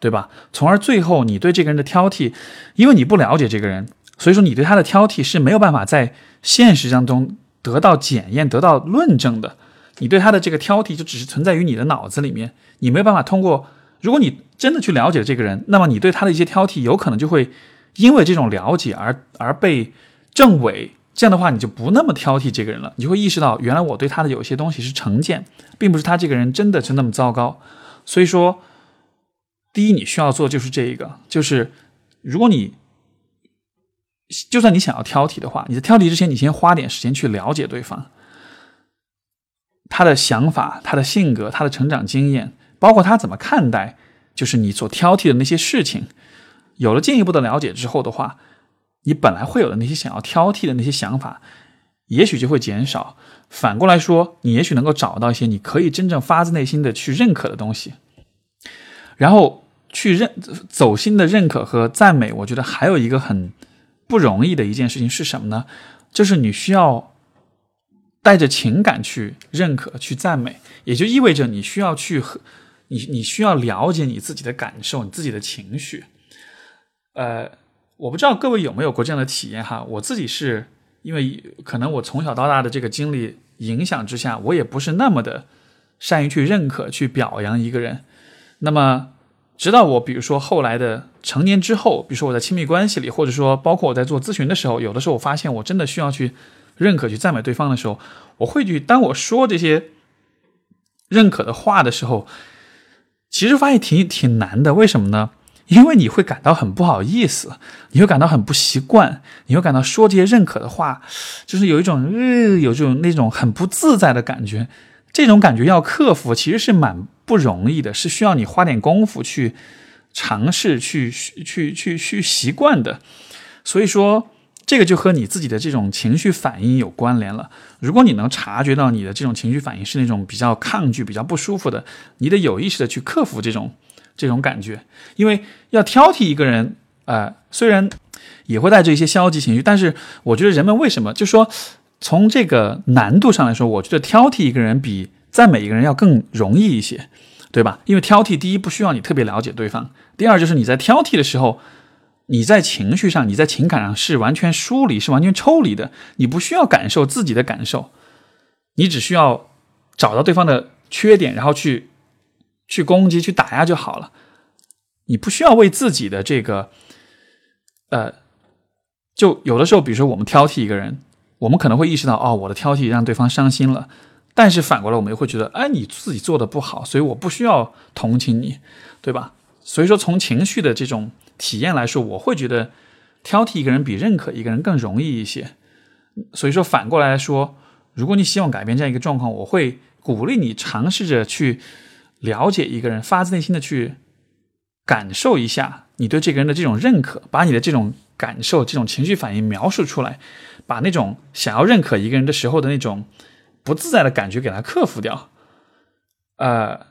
[0.00, 0.28] 对吧？
[0.52, 2.32] 从而最后你对这个人的挑剔，
[2.74, 3.86] 因为你不了解这个人，
[4.18, 9.56] 所以说你对他的挑剔是没有办法在现实当中得到检验、得到论证的。
[9.98, 12.50] 你对他的这个挑剔就只是存在于你的脑子里面，
[12.80, 13.66] 你没有办法通过。
[14.04, 17.50] 如果你真的去了解这个人，那么你对他的一些挑剔有可能就会
[17.96, 19.94] 因为这种了解而而被
[20.34, 20.92] 证伪。
[21.14, 22.92] 这样的话，你就不那么挑剔这个人了。
[22.96, 25.46] 你就会意识到，原来我对他的有些东西是成见，
[25.78, 27.58] 并不是他这个人真的是那么糟糕。
[28.04, 28.60] 所以说，
[29.72, 31.72] 第一你需要做就是这一个，就是
[32.20, 32.74] 如果你
[34.50, 38.10] 就算你想要挑剔的话，你在挑剔之前，你先花点时间去了解对方。
[39.88, 42.52] 他的想法、他的性格、他的成长经验，
[42.84, 43.96] 包括他怎么看待，
[44.34, 46.04] 就是你所挑剔的那些事情，
[46.76, 48.36] 有了进一步的了解之后的话，
[49.04, 51.40] 你本来会有的那些想要挑剔的那些想法，
[52.08, 53.16] 也许就会减少。
[53.48, 57.94] 反过来说，你也许能够找到一些你可以真正发自内心的去认可的东西，
[59.16, 60.30] 然后去认
[60.68, 62.30] 走心的认可和赞美。
[62.34, 63.50] 我觉得还有一个很
[64.06, 65.64] 不容易的一件事情是什么呢？
[66.12, 67.12] 就是你需要。
[68.24, 72.40] 带着情感去认可、去赞美，也就意味着你需要去和
[72.88, 76.04] 你，你需要了解你自己的感受、你自己的情绪。
[77.14, 77.50] 呃，
[77.96, 79.82] 我不知道各位有没有过这样的体验哈？
[79.84, 80.66] 我自己是
[81.02, 85.46] 因为可能我从小到大的这个经历影响之下，我也不是那么的
[85.98, 88.04] 善于去认可、去表扬一个人。
[88.60, 89.12] 那么，
[89.56, 96.32] 直到我比如说后来的成年之后，比如说我在亲密关系里，或者说包括我在做咨询的时候，有的时候我发现我真的需要去。
[96.76, 98.00] 认可去赞美对方的时候，
[98.38, 98.80] 我会去。
[98.80, 99.90] 当我说这些
[101.06, 102.26] 认可的话的时候，
[103.34, 104.74] 其实发现挺挺难的。
[104.74, 105.30] 为什么呢？
[105.66, 107.54] 因为你会感到很不好意思，
[107.90, 111.02] 你会感到很不习惯，你会感到说这些认可的话，
[111.44, 114.68] 就是有一种呃，有这种那种很不自在的感觉。
[115.12, 119.56] 这种感觉要克服，其实是蛮不容易的，是需要你花点功夫去
[120.12, 123.00] 尝试、去去去去习惯的。
[123.64, 124.28] 所以说。
[124.66, 127.50] 这个就和你自己的这种情绪反应有关联了。
[127.80, 131.84] 如果你能察觉到你的这种情绪反应是那种比较抗拒、比较不舒服的，
[132.18, 133.74] 你得有意识的去克服这种
[134.16, 134.80] 这种感觉。
[135.16, 137.90] 因为要挑剔一个人，呃，虽然
[138.46, 141.50] 也会带着一些消极情绪，但是我觉得人们为什么就说
[142.00, 147.10] 从这个难度上来说，我觉得挑剔一个人比赞美一个人要更容易一些，
[147.52, 147.80] 对吧？
[147.84, 151.60] 因为挑剔第一不需要你特别了解对方，第二就是你在挑剔的时候。
[152.26, 155.90] 你在情绪上，你在情感上是完全疏离，是完全抽离的。
[156.16, 157.90] 你不需要感受自己的感受，
[158.76, 159.50] 你只需要
[159.96, 161.90] 找到对方的缺点，然后去
[162.66, 164.10] 去攻击、去打压就好了。
[165.04, 166.70] 你不需要为自己的这个，
[167.90, 168.14] 呃，
[169.14, 171.02] 就有的时候，比如说我们挑剔一个人，
[171.40, 173.88] 我们可能会意识到，哦，我的挑剔让对方伤心了。
[174.32, 178.60] 但是反过来，我们又会觉得，哎，你自己做的不好，所以我不需要同情你，
[179.02, 179.34] 对吧？
[179.62, 181.10] 所以说，从情绪的这种。
[181.44, 182.70] 体验来说，我会觉得
[183.22, 185.50] 挑剔一个人比认可一个人更容易一些。
[186.32, 187.54] 所以说，反过来说，
[187.92, 191.60] 如果你希望改变这样一个状况，我会鼓励你尝试着去
[192.20, 193.96] 了解一个人，发自内心的去
[194.86, 200.18] 感受一下你对这个人的这种认可，把你的这种感受、这种情绪反应描述出来，
[200.66, 203.04] 把那种想要认可一个人的时候的那种
[203.62, 205.28] 不自在的感觉给他克服掉。
[206.38, 206.86] 呃，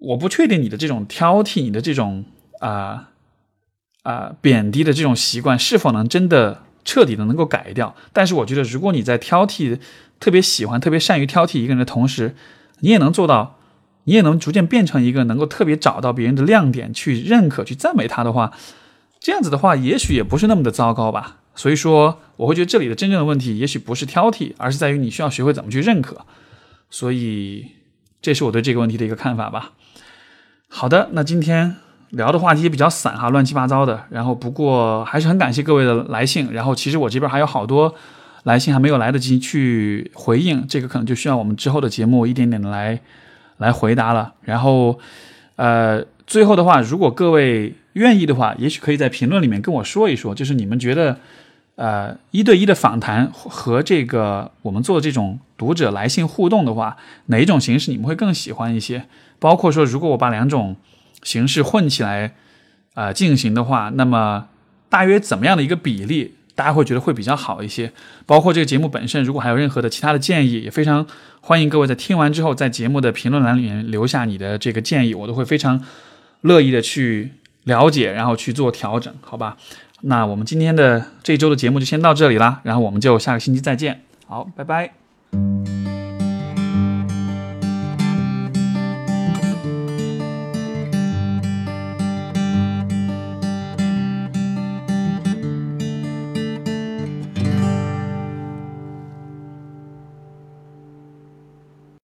[0.00, 2.26] 我不确定你的这种挑剔，你的这种
[2.60, 3.12] 啊。
[4.06, 7.96] 啊，贬低的这种习惯是否能真的彻底的能够改掉？
[8.12, 9.80] 但是我觉得，如果你在挑剔，
[10.20, 12.36] 特别喜欢、特别善于挑剔一个人的同时，
[12.78, 13.58] 你也能做到，
[14.04, 18.52] 你也能逐渐变成一个能够特别找到别人的亮点，去认可、去赞美他的话，
[19.18, 21.38] 这样子的话，也许也不是那么的糟糕吧。
[21.56, 26.24] 所以说，我会觉得这里的真正的问题，也许不是挑剔，而是在于你需要学会怎么去认可。
[26.90, 27.72] 所以，
[28.22, 29.72] 这是我对这个问题的一个看法吧。
[30.68, 31.85] 好的，那今天。
[32.10, 34.04] 聊的话题也比较散哈，乱七八糟的。
[34.10, 36.52] 然后不过还是很感谢各位的来信。
[36.52, 37.94] 然后其实我这边还有好多
[38.44, 43.00] 来信还没有来得及去回应，这个可能就需要我们之后的节目一点点的来
[43.58, 44.34] 来回答了。
[44.42, 44.98] 然后
[45.56, 51.18] 呃，最后的话，如果各位愿意的话，也许可以在评论里面跟我说一说，就是你们觉得
[51.74, 56.96] 呃一对一的访谈和这个我们做这种读者来信互动的话，
[57.26, 59.04] 哪一种形式你们会更喜欢一些？
[59.38, 60.76] 包括说，如果我把两种
[61.22, 62.34] 形式混起来，
[62.94, 64.48] 啊，进行的话，那么
[64.88, 67.92] 大约怎么样的一个比例大家会觉得会比较好一些。
[68.24, 71.06] 包括这个节目本身，如果还有任何的其他的建议，也非常
[71.40, 75.82] 欢迎各位在听完之后，在节目的评论栏里面留下你的这个建议，我都会非常
[76.42, 77.32] 乐意的去
[77.64, 79.56] 了解，然后去做调整，好吧？
[80.02, 85.85] 那我们今天的这一周的节目就先到这里啦，然后我们就下个星期再见，好，拜拜。